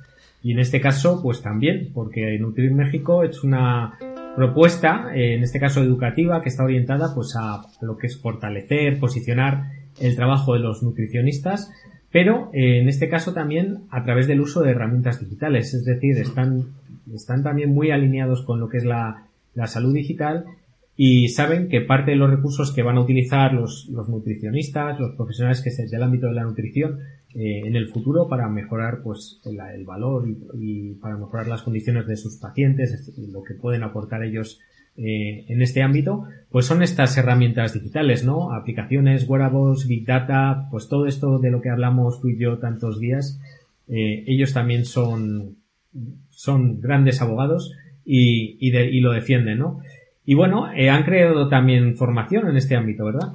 [0.43, 3.97] Y en este caso, pues también, porque Nutrir México es una
[4.35, 8.99] propuesta, eh, en este caso educativa, que está orientada pues a, lo que es fortalecer,
[8.99, 11.71] posicionar el trabajo de los nutricionistas,
[12.11, 16.19] pero eh, en este caso también a través del uso de herramientas digitales, es decir,
[16.19, 16.67] están,
[17.11, 19.26] están también muy alineados con lo que es la,
[19.57, 20.45] la salud digital
[20.95, 25.61] y saben que parte de los recursos que van a utilizar los, nutricionistas, los profesionales
[25.61, 26.99] que se del ámbito de la nutrición
[27.35, 32.07] eh, en el futuro para mejorar pues el, valor y, y, para mejorar las condiciones
[32.07, 34.59] de sus pacientes, lo que pueden aportar ellos
[34.99, 38.51] eh, en este ámbito, pues son estas herramientas digitales, ¿no?
[38.51, 42.99] Aplicaciones, wearables, big data, pues todo esto de lo que hablamos tú y yo tantos
[42.99, 43.39] días,
[43.87, 45.57] eh, ellos también son,
[46.29, 47.75] son grandes abogados
[48.07, 49.81] y, y, de, y lo defienden, ¿no?
[50.25, 53.33] Y bueno, eh, han creado también formación en este ámbito, ¿verdad?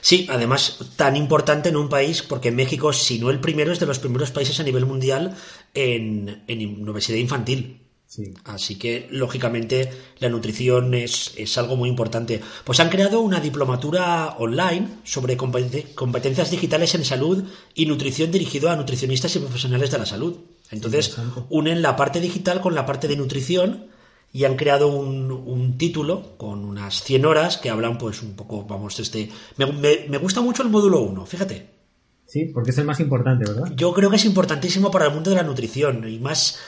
[0.00, 3.86] Sí, además tan importante en un país, porque México, si no el primero, es de
[3.86, 5.34] los primeros países a nivel mundial
[5.74, 7.80] en, en obesidad infantil.
[8.06, 8.34] Sí.
[8.44, 12.40] Así que, lógicamente, la nutrición es, es, algo muy importante.
[12.64, 17.42] Pues han creado una diplomatura online sobre competencias digitales en salud
[17.74, 20.36] y nutrición dirigido a nutricionistas y profesionales de la salud.
[20.70, 21.16] Entonces,
[21.48, 23.93] unen la parte digital con la parte de nutrición
[24.34, 28.64] y han creado un, un, título con unas 100 horas que hablan pues un poco,
[28.64, 29.30] vamos, este...
[29.56, 31.70] Me, me, me, gusta mucho el módulo 1, fíjate.
[32.26, 33.72] Sí, porque es el más importante, ¿verdad?
[33.76, 36.58] Yo creo que es importantísimo para el mundo de la nutrición y más,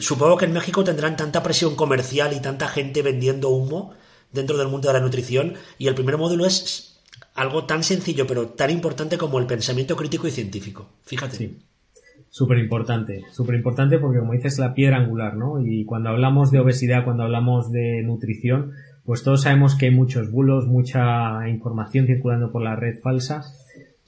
[0.00, 3.92] supongo que en México tendrán tanta presión comercial y tanta gente vendiendo humo
[4.32, 6.98] dentro del mundo de la nutrición y el primer módulo es
[7.34, 11.36] algo tan sencillo pero tan importante como el pensamiento crítico y científico, fíjate.
[11.36, 11.58] Sí.
[12.34, 15.60] Súper importante, súper importante porque como dices la piedra angular, ¿no?
[15.62, 18.72] Y cuando hablamos de obesidad, cuando hablamos de nutrición,
[19.04, 23.42] pues todos sabemos que hay muchos bulos, mucha información circulando por la red falsa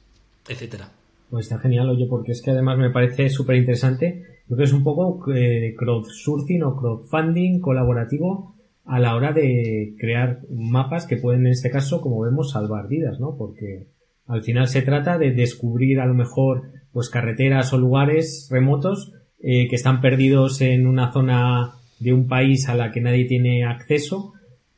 [0.49, 0.93] etcétera.
[1.31, 4.23] Pues está genial, oye, porque es que además me parece súper interesante.
[4.47, 8.52] Creo que es un poco eh, crowdsourcing o crowdfunding colaborativo
[8.85, 13.21] a la hora de crear mapas que pueden, en este caso, como vemos, salvar vidas,
[13.21, 13.37] ¿no?
[13.37, 13.87] Porque
[14.27, 19.69] al final se trata de descubrir a lo mejor pues carreteras o lugares remotos eh,
[19.69, 24.33] que están perdidos en una zona de un país a la que nadie tiene acceso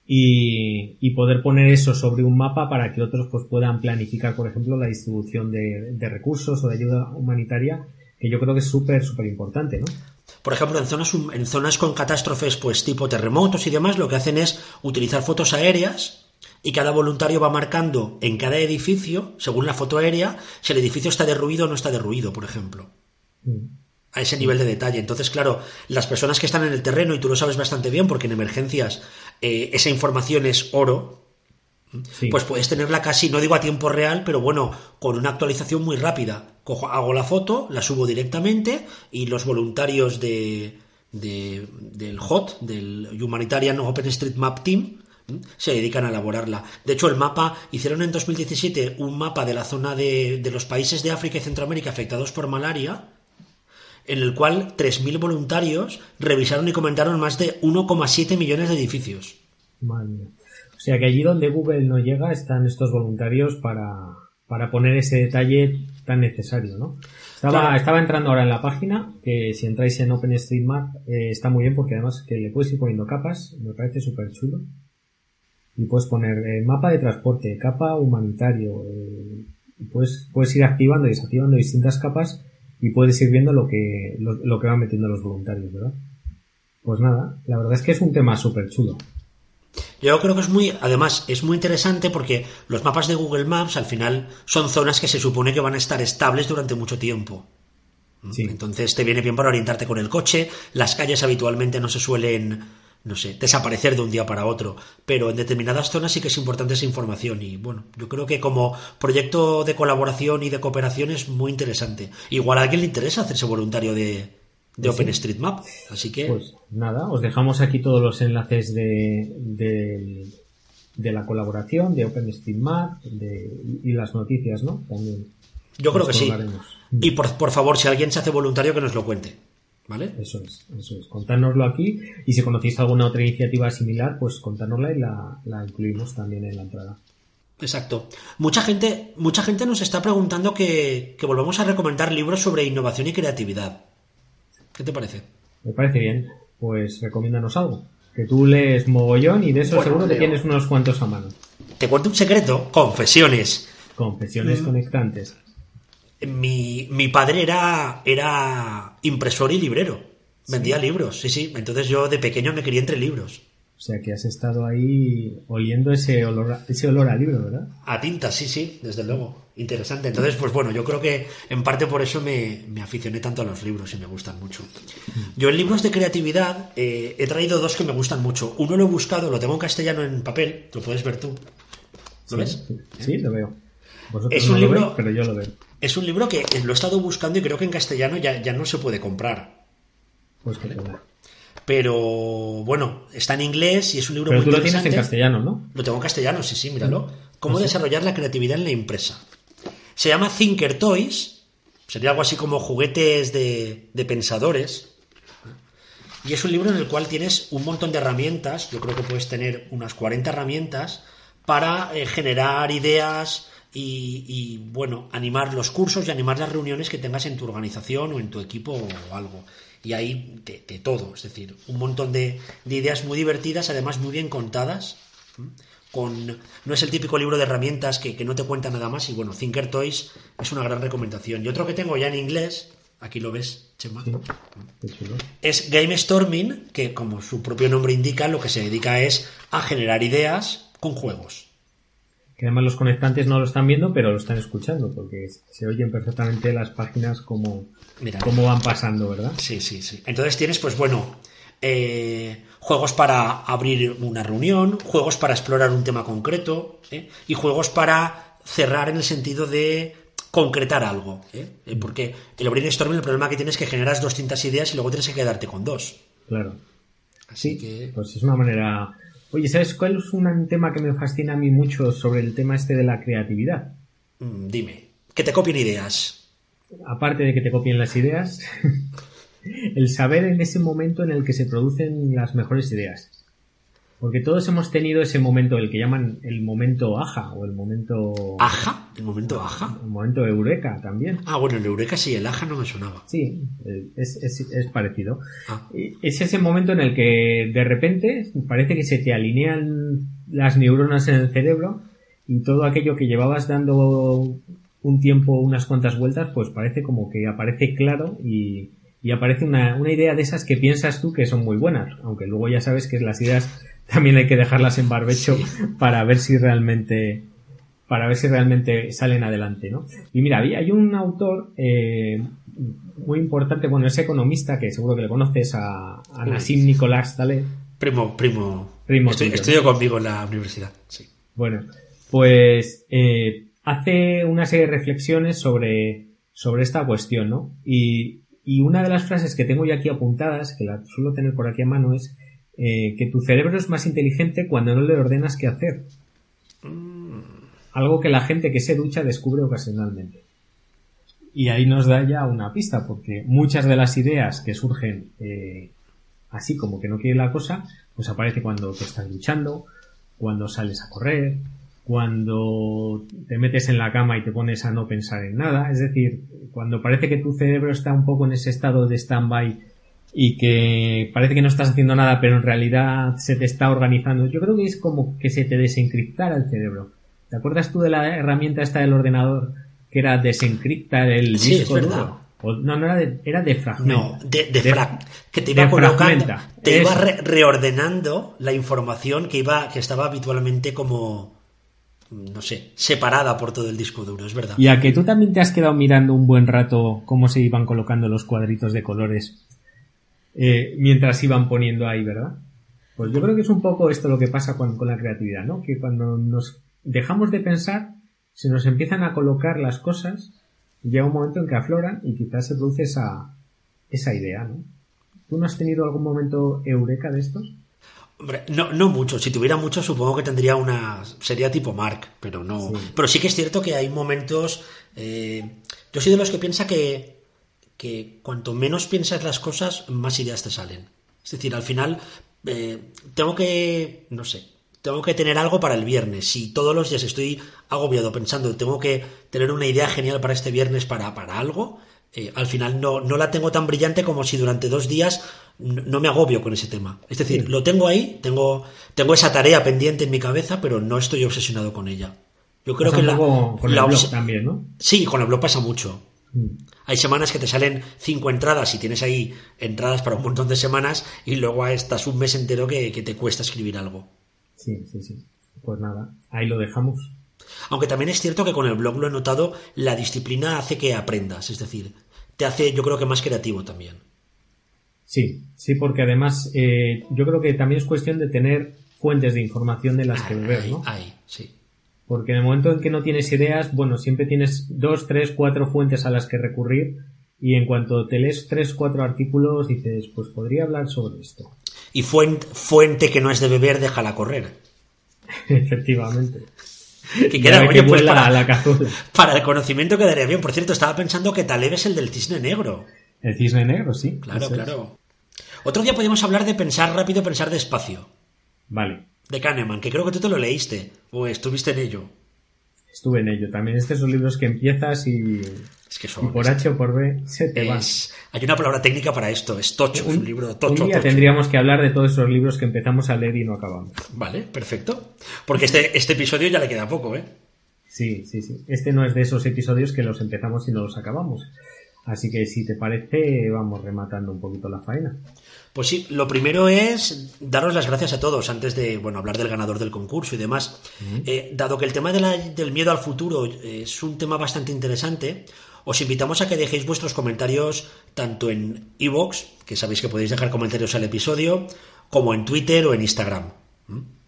[0.06, 4.48] y, y poder poner eso sobre un mapa para que otros pues puedan planificar, por
[4.48, 7.86] ejemplo, la distribución de, recursos o de ayuda humanitaria,
[8.18, 9.86] que yo creo que es súper, súper importante, ¿no?
[10.44, 14.16] Por ejemplo, en zonas, en zonas con catástrofes pues tipo terremotos y demás, lo que
[14.16, 16.26] hacen es utilizar fotos aéreas
[16.62, 21.08] y cada voluntario va marcando en cada edificio, según la foto aérea, si el edificio
[21.08, 22.90] está derruido o no está derruido, por ejemplo.
[23.42, 23.68] Mm.
[24.12, 24.98] A ese nivel de detalle.
[24.98, 28.06] Entonces, claro, las personas que están en el terreno, y tú lo sabes bastante bien,
[28.06, 29.00] porque en emergencias
[29.40, 31.24] eh, esa información es oro,
[32.12, 32.26] Sí.
[32.28, 35.96] pues puedes tenerla casi, no digo a tiempo real, pero bueno, con una actualización muy
[35.96, 36.53] rápida.
[36.66, 40.78] Hago la foto, la subo directamente y los voluntarios de,
[41.12, 44.98] de- del HOT, del Humanitarian OpenStreetMap Team,
[45.56, 46.64] se dedican a elaborarla.
[46.84, 50.64] De hecho, el mapa, hicieron en 2017 un mapa de la zona de, de los
[50.66, 53.08] países de África y Centroamérica afectados por malaria,
[54.06, 59.36] en el cual 3.000 voluntarios revisaron y comentaron más de 1,7 millones de edificios.
[59.80, 60.26] Madre mía.
[60.76, 63.88] O sea que allí donde Google no llega están estos voluntarios para,
[64.46, 66.96] para poner ese detalle tan necesario, ¿no?
[67.36, 67.76] Estaba, Claro.
[67.76, 71.74] estaba entrando ahora en la página, que si entráis en OpenStreetMap eh, está muy bien
[71.74, 74.60] porque además que le puedes ir poniendo capas, me parece súper chulo.
[75.76, 79.44] Y puedes poner eh, mapa de transporte, capa humanitario, eh,
[79.80, 82.44] y puedes, puedes ir activando y desactivando distintas capas
[82.80, 85.94] y puedes ir viendo lo que, lo, lo que van metiendo los voluntarios, ¿verdad?
[86.82, 88.96] Pues nada, la verdad es que es un tema súper chulo.
[90.00, 93.76] Yo creo que es muy, además, es muy interesante porque los mapas de Google Maps
[93.76, 97.46] al final son zonas que se supone que van a estar estables durante mucho tiempo.
[98.32, 98.42] Sí.
[98.42, 100.50] Entonces te viene bien para orientarte con el coche.
[100.72, 102.64] Las calles habitualmente no se suelen,
[103.04, 104.76] no sé, desaparecer de un día para otro.
[105.04, 107.42] Pero en determinadas zonas sí que es importante esa información.
[107.42, 112.10] Y bueno, yo creo que como proyecto de colaboración y de cooperación es muy interesante.
[112.30, 114.43] Igual a alguien le interesa hacerse voluntario de,
[114.76, 115.64] de OpenStreetMap.
[115.90, 120.26] Así que Pues nada, os dejamos aquí todos los enlaces de, de,
[120.96, 123.50] de la colaboración, de OpenStreetMap de,
[123.82, 124.84] y las noticias, ¿no?
[124.88, 125.26] También.
[125.78, 126.32] yo creo que sí.
[127.00, 129.34] Y por, por favor, si alguien se hace voluntario, que nos lo cuente.
[129.86, 130.14] ¿Vale?
[130.18, 131.06] Eso es, eso es.
[131.08, 136.14] Contárnoslo aquí y si conocéis alguna otra iniciativa similar, pues contárnosla y la, la incluimos
[136.14, 136.98] también en la entrada.
[137.60, 138.08] Exacto.
[138.38, 143.08] Mucha gente, mucha gente nos está preguntando que, que volvamos a recomendar libros sobre innovación
[143.08, 143.84] y creatividad.
[144.76, 145.22] ¿Qué te parece?
[145.62, 146.28] Me parece bien.
[146.58, 147.84] Pues recomiéndanos algo.
[148.14, 151.28] Que tú lees mogollón y de eso Bueno, seguro que tienes unos cuantos a mano.
[151.78, 152.68] Te cuento un secreto.
[152.70, 153.68] Confesiones.
[153.96, 154.64] Confesiones Mm.
[154.64, 155.36] conectantes.
[156.26, 160.00] Mi, mi padre era, era impresor y librero.
[160.48, 161.52] Vendía libros, sí, sí.
[161.56, 163.42] Entonces yo de pequeño me crié entre libros.
[163.84, 167.68] Sea que has estado ahí oliendo ese olor, a, ese olor a libro, ¿verdad?
[167.84, 169.42] A tinta, sí, sí, desde luego.
[169.56, 170.08] Interesante.
[170.08, 173.44] Entonces, pues bueno, yo creo que en parte por eso me, me aficioné tanto a
[173.44, 174.62] los libros y me gustan mucho.
[175.36, 178.54] Yo en libros de creatividad eh, he traído dos que me gustan mucho.
[178.58, 181.34] Uno lo he buscado, lo tengo en castellano en papel, lo puedes ver tú.
[182.30, 182.64] ¿Lo ves?
[182.98, 183.52] Sí, lo veo.
[184.10, 185.46] Vosotros Es un no lo libro- veis, pero yo lo veo.
[185.80, 188.52] Es un libro que lo he estado buscando y creo que en castellano ya, ya
[188.54, 189.64] no se puede comprar.
[190.42, 191.00] Pues que tenga.
[191.64, 194.78] Pero bueno, está en inglés y es un libro Pero muy tú lo tienes en
[194.80, 194.96] interesante.
[195.02, 195.70] castellano, ¿no?
[195.72, 197.10] Lo tengo en castellano, sí, sí, míralo.
[197.40, 199.20] ¿Cómo ¿Ah, desarrollar la creatividad en la empresa?
[199.94, 201.42] Se llama Thinker Toys.
[201.86, 204.90] Sería algo así como juguetes de, de pensadores.
[206.24, 208.70] Y es un libro en el cual tienes un montón de herramientas.
[208.70, 211.04] Yo creo que puedes tener unas 40 herramientas
[211.44, 216.96] para eh, generar ideas y, y, bueno, animar los cursos y animar las reuniones que
[216.98, 219.44] tengas en tu organización o en tu equipo o algo.
[219.84, 223.98] Y hay de, de todo, es decir, un montón de, de ideas muy divertidas, además
[223.98, 224.96] muy bien contadas
[225.94, 226.26] con
[226.64, 229.12] no es el típico libro de herramientas que, que no te cuenta nada más y
[229.12, 230.10] bueno, Thinker Toys
[230.40, 231.44] es una gran recomendación.
[231.44, 232.70] Y otro que tengo ya en inglés,
[233.00, 235.06] aquí lo ves, Chema, Sí.
[235.40, 239.62] Es Game Storming, que como su propio nombre indica, lo que se dedica es a
[239.62, 241.43] generar ideas con juegos.
[242.36, 245.90] Que además los conectantes no lo están viendo, pero lo están escuchando, porque se oyen
[245.92, 247.66] perfectamente las páginas como,
[248.00, 248.18] Mira.
[248.18, 249.32] como van pasando, ¿verdad?
[249.38, 250.02] Sí, sí, sí.
[250.06, 251.16] Entonces tienes, pues bueno,
[251.62, 257.08] eh, juegos para abrir una reunión, juegos para explorar un tema concreto ¿eh?
[257.28, 259.94] y juegos para cerrar en el sentido de
[260.32, 261.20] concretar algo.
[261.32, 261.48] ¿eh?
[261.64, 264.90] Eh, Porque el brainstorming el problema que tienes es que generas 200 ideas y luego
[264.90, 266.00] tienes que quedarte con dos.
[266.28, 266.56] Claro.
[267.28, 267.92] Así Sí, que...
[267.94, 268.88] pues es una manera...
[269.34, 272.54] Oye, ¿sabes cuál es un tema que me fascina a mí mucho sobre el tema
[272.54, 273.72] este de la creatividad?
[274.20, 276.30] mm, Dime, que te copien ideas.
[276.86, 278.38] Aparte de que te copien las ideas,
[279.74, 283.23] el saber en ese momento en el que se producen las mejores ideas.
[284.00, 288.36] Porque todos hemos tenido ese momento, el que llaman el momento aja o el momento...
[288.38, 288.88] ¿Aja?
[288.96, 289.78] ¿El momento aja?
[289.82, 291.18] El momento eureka también.
[291.26, 293.02] Ah, bueno, el Eureka sí, el aja no me sonaba.
[293.06, 295.20] Sí, eh, es, es, es parecido.
[295.48, 295.68] Ah.
[296.02, 301.08] Es ese momento en el que de repente parece que se te alinean las neuronas
[301.08, 301.82] en el cerebro
[302.26, 304.38] y todo aquello que llevabas dando
[304.82, 308.72] un tiempo, unas cuantas vueltas, pues parece como que aparece claro y,
[309.02, 312.26] y aparece una, una idea de esas que piensas tú que son muy buenas, aunque
[312.26, 315.36] luego ya sabes que las ideas también hay que dejarlas en barbecho
[315.78, 317.24] para ver si realmente
[317.88, 319.84] para ver si realmente salen adelante, ¿no?
[320.12, 322.22] Y mira, hay un autor eh,
[323.06, 327.44] muy importante, bueno, es economista, que seguro que le conoces, a, a Nassim Nicolás Taleb.
[327.78, 328.70] Primo, primo.
[328.86, 330.72] Primo Estoy- tuyo, estudio conmigo en la universidad.
[330.88, 331.04] Sí.
[331.34, 331.60] Bueno,
[332.10, 337.50] pues eh, hace una serie de reflexiones sobre, sobre esta cuestión, ¿no?
[337.66, 341.34] Y, y una de las frases que tengo yo aquí apuntadas, que la suelo tener
[341.34, 342.16] por aquí a mano, es
[342.56, 345.84] eh, que tu cerebro es más inteligente cuando no le ordenas qué hacer.
[347.72, 350.22] Algo que la gente que se ducha descubre ocasionalmente.
[351.32, 355.70] Y ahí nos da ya una pista, porque muchas de las ideas que surgen eh,
[356.34, 359.64] así como que no quiere la cosa, pues aparece cuando te estás duchando,
[360.18, 361.38] cuando sales a correr,
[361.84, 365.78] cuando te metes en la cama y te pones a no pensar en nada, es
[365.78, 369.60] decir, cuando parece que tu cerebro está un poco en ese estado de stand-by
[370.14, 374.26] y que parece que no estás haciendo nada, pero en realidad se te está organizando.
[374.26, 376.92] Yo creo que es como que se te desencriptara el cerebro.
[377.28, 379.54] ¿Te acuerdas tú de la herramienta esta del ordenador
[379.90, 382.10] que era desencriptar el Sí, es disco verdad.
[382.42, 383.42] O- no, no era de, era.
[383.80, 384.74] No, de, de
[385.32, 386.26] que te iba colocando,
[386.62, 391.38] te iba re- reordenando la información que iba, que estaba habitualmente como,
[392.10, 394.56] no sé, separada por todo el disco duro, es verdad.
[394.58, 397.64] Y a que tú también te has quedado mirando un buen rato cómo se iban
[397.66, 399.46] colocando los cuadritos de colores
[400.34, 402.38] eh, mientras iban poniendo ahí, ¿verdad?
[402.96, 405.44] Pues yo creo que es un poco esto lo que pasa con, con la creatividad,
[405.44, 405.62] ¿no?
[405.62, 407.94] Que cuando nos dejamos de pensar,
[408.32, 410.32] se nos empiezan a colocar las cosas
[410.82, 413.36] y llega un momento en que afloran y quizás se produce esa,
[413.90, 414.62] esa idea, ¿no?
[415.28, 417.54] ¿Tú no has tenido algún momento eureka de estos?
[418.18, 419.18] Hombre, no, no mucho.
[419.18, 421.02] Si tuviera mucho, supongo que tendría una.
[421.20, 422.68] Sería tipo Mark, pero no.
[422.68, 422.92] Sí.
[422.94, 424.64] Pero sí que es cierto que hay momentos.
[424.94, 425.56] eh,
[425.92, 427.13] yo soy de los que piensa que,
[427.84, 430.88] que cuanto menos piensas las cosas, más ideas te salen.
[431.22, 431.98] Es decir, al final,
[432.46, 432.78] eh,
[433.12, 434.06] tengo que.
[434.08, 434.46] No sé.
[434.80, 436.26] Tengo que tener algo para el viernes.
[436.26, 440.50] Si todos los días estoy agobiado pensando, tengo que tener una idea genial para este
[440.50, 441.78] viernes para, para algo,
[442.14, 445.22] eh, al final no, no la tengo tan brillante como si durante dos días
[445.58, 447.00] no, me agobio con ese tema.
[447.10, 448.64] Es decir, lo tengo ahí, tengo,
[448.94, 452.16] tengo esa tarea pendiente en mi cabeza, pero no estoy obsesionado con ella.
[452.64, 454.64] Yo creo Pasa que un la, poco con la el blog también, ¿no?
[454.78, 456.00] Sí, con el blog pasa mucho.
[456.34, 456.56] Mm.
[456.86, 460.56] Hay semanas que te salen cinco entradas y tienes ahí entradas para un montón de
[460.56, 464.08] semanas y luego estás un mes entero que, que te cuesta escribir algo.
[464.56, 465.24] Sí, sí, sí.
[465.62, 467.12] Pues nada, ahí lo dejamos.
[467.70, 470.94] Aunque también es cierto que con el blog lo he notado, la disciplina hace que
[470.94, 471.94] aprendas, es decir,
[472.36, 473.96] te hace yo creo que más creativo también.
[475.04, 479.42] Sí, sí, porque además eh, yo creo que también es cuestión de tener fuentes de
[479.42, 480.82] información de las que beber, ¿no?
[480.82, 481.12] Sí.
[482.06, 485.66] Porque en el momento en que no tienes ideas, bueno, siempre tienes dos, tres, cuatro
[485.66, 486.98] fuentes a las que recurrir
[487.40, 491.50] y en cuanto te lees tres, cuatro artículos dices, pues podría hablar sobre esto.
[491.92, 494.48] Y fuente, fuente que no es de beber, déjala correr.
[495.48, 496.44] Efectivamente.
[497.30, 498.88] Que queda, oye, que pues para, a la cazuela.
[499.12, 500.40] para el conocimiento quedaría bien.
[500.40, 502.86] Por cierto, estaba pensando que Taleb es el del cisne negro.
[503.20, 504.18] El cisne negro, sí.
[504.20, 504.48] Claro, es.
[504.48, 504.98] claro.
[505.64, 508.08] Otro día podríamos hablar de pensar rápido, pensar despacio.
[508.68, 510.90] Vale, De Kahneman, que creo que tú te lo leíste.
[511.10, 512.04] O estuviste en ello.
[512.92, 513.50] estuve en ello.
[513.50, 515.40] También estos son libros que empiezas y,
[515.88, 517.80] Es que y por H o por B se te van.
[518.32, 519.58] hay una palabra técnica para esto.
[519.58, 520.02] Es tocho.
[520.08, 520.82] es un libro tocho.
[520.82, 521.08] un día tocho.
[521.08, 523.92] tendríamos que hablar de todos esos libros que empezamos a leer y no acabamos.
[524.12, 525.14] Vale, perfecto.
[525.46, 527.24] Porque este, este episodio ya le queda poco, ¿eh?
[527.86, 528.64] Sí, sí, sí.
[528.66, 531.44] Este no es de esos episodios que los empezamos y no los acabamos.
[532.06, 535.16] Así que si te parece, vamos rematando un poquito la faena.
[535.72, 539.48] Pues sí, lo primero es daros las gracias a todos antes de bueno hablar del
[539.48, 540.80] ganador del concurso y demás.
[541.24, 544.36] Eh, dado que el tema de la- del miedo al futuro eh, es un tema
[544.36, 545.46] bastante interesante,
[545.84, 550.50] os invitamos a que dejéis vuestros comentarios tanto en iVoox, que sabéis que podéis dejar
[550.50, 551.66] comentarios al episodio,
[552.10, 553.44] como en Twitter o en Instagram.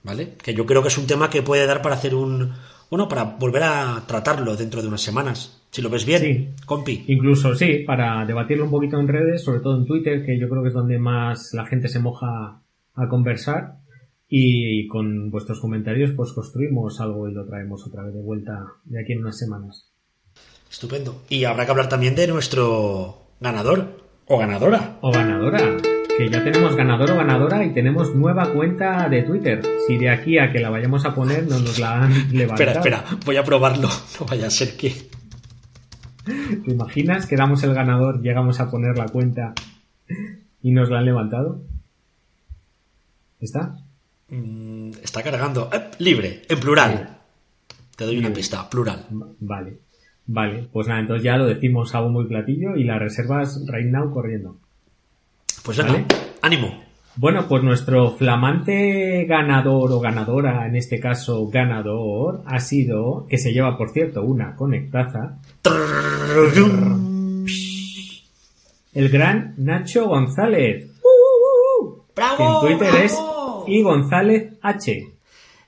[0.03, 0.35] ¿Vale?
[0.43, 2.53] Que yo creo que es un tema que puede dar para hacer un.
[2.91, 5.63] Bueno, para volver a tratarlo dentro de unas semanas.
[5.71, 6.49] Si lo ves bien, Sí.
[6.65, 7.05] compi.
[7.09, 10.63] Incluso sí, para debatirlo un poquito en redes, sobre todo en Twitter, que yo creo
[10.63, 12.61] que es donde más la gente se moja
[12.95, 13.79] a conversar.
[14.29, 19.01] Y con vuestros comentarios, pues construimos algo y lo traemos otra vez de vuelta de
[19.01, 19.93] aquí en unas semanas.
[20.71, 21.23] Estupendo.
[21.29, 24.97] Y habrá que hablar también de nuestro ganador o ganadora.
[25.01, 25.77] O ganadora,
[26.17, 29.63] que ya tenemos ganador o ganadora y tenemos nueva cuenta de Twitter.
[29.87, 32.71] Si de aquí a que la vayamos a poner no nos la han levantado.
[32.71, 33.89] Espera, espera, voy a probarlo.
[34.21, 34.95] No vaya a ser que.
[36.25, 39.53] ¿Te imaginas que damos el ganador, llegamos a poner la cuenta
[40.63, 41.63] y nos la han levantado?
[43.41, 43.77] ¿Está?
[44.29, 45.71] Mm, está cargando.
[45.73, 47.19] Eh, libre, en plural.
[47.97, 49.07] Te doy una pista, plural.
[49.13, 49.79] Va- Vale.
[50.29, 53.87] Vale, pues nada, entonces ya lo decimos a bombo y platillo y las reservas right
[53.87, 54.59] now corriendo.
[55.67, 56.05] Pues Vale.
[56.43, 56.81] ánimo.
[57.17, 63.53] Bueno, pues nuestro flamante ganador o ganadora, en este caso ganador, ha sido, que se
[63.53, 65.39] lleva por cierto una conectaza,
[68.95, 72.69] el gran Nacho González, que ¡Bravo!
[72.69, 73.19] en Twitter es
[73.67, 75.13] y González H.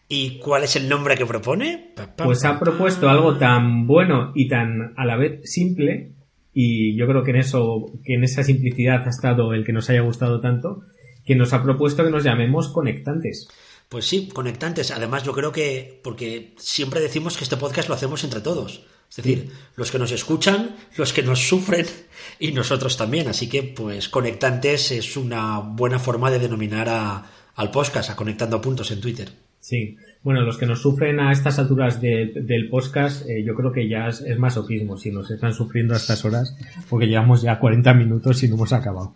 [0.07, 1.93] ¿Y cuál es el nombre que propone?
[1.97, 6.13] Pa, pa, Pues ha propuesto algo tan bueno y tan a la vez simple
[6.61, 9.89] y yo creo que en eso, que en esa simplicidad ha estado el que nos
[9.91, 10.83] haya gustado tanto,
[11.25, 13.47] que nos ha propuesto que nos llamemos conectantes.
[13.89, 14.91] Pues sí, conectantes.
[14.91, 18.85] Además, yo creo que, porque siempre decimos que este podcast lo hacemos entre todos.
[19.09, 21.87] Es decir, los que nos escuchan, los que nos sufren
[22.41, 23.29] y nosotros también.
[23.29, 28.61] Así que, pues, conectantes es una buena forma de denominar a- al podcast, a Conectando
[28.61, 29.31] Puntos en Twitter.
[29.61, 29.97] Sí.
[30.23, 33.89] Bueno, los que nos sufren a estas alturas de- del podcast, eh, yo creo que
[33.89, 36.57] ya es, es masoquismo si nos están sufriendo a estas horas,
[36.91, 39.15] porque llevamos ya 40 minutos y no hemos acabado.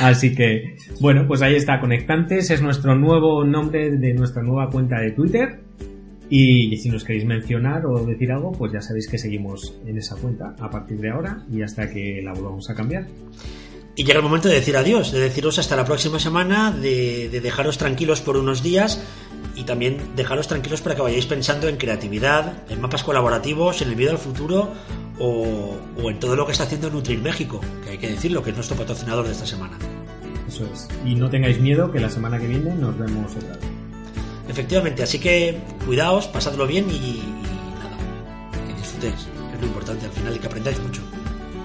[0.00, 5.00] Así que, bueno, pues ahí está, Conectantes es nuestro nuevo nombre de nuestra nueva cuenta
[5.00, 5.60] de Twitter.
[6.28, 10.16] Y si nos queréis mencionar o decir algo, pues ya sabéis que seguimos en esa
[10.16, 13.06] cuenta a partir de ahora y hasta que la volvamos a cambiar.
[13.96, 17.78] Y llega el momento de decir adiós, de deciros hasta la próxima semana, de dejaros
[17.78, 19.00] tranquilos por unos días
[19.56, 23.96] y también dejaros tranquilos para que vayáis pensando en creatividad, en mapas colaborativos, en el
[23.96, 24.70] miedo al futuro
[25.18, 28.50] o, o en todo lo que está haciendo Nutrir México, que hay que decirlo, que
[28.50, 29.78] es nuestro patrocinador de esta semana.
[30.48, 30.88] Eso es.
[31.04, 33.58] Y no tengáis miedo que la semana que viene nos vemos otra vez.
[34.48, 37.22] Efectivamente, así que cuidaos, pasadlo bien y, y
[37.78, 37.96] nada,
[38.66, 39.14] que disfrutéis,
[39.50, 41.00] que es lo importante al final y que aprendáis mucho.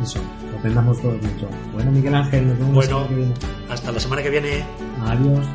[0.02, 0.20] Eso,
[0.58, 1.50] aprendamos todos mucho.
[1.74, 3.34] Bueno, Miguel Ángel, nos vemos la Bueno, semana que viene.
[3.70, 4.64] hasta la semana que viene.
[5.06, 5.46] Adiós.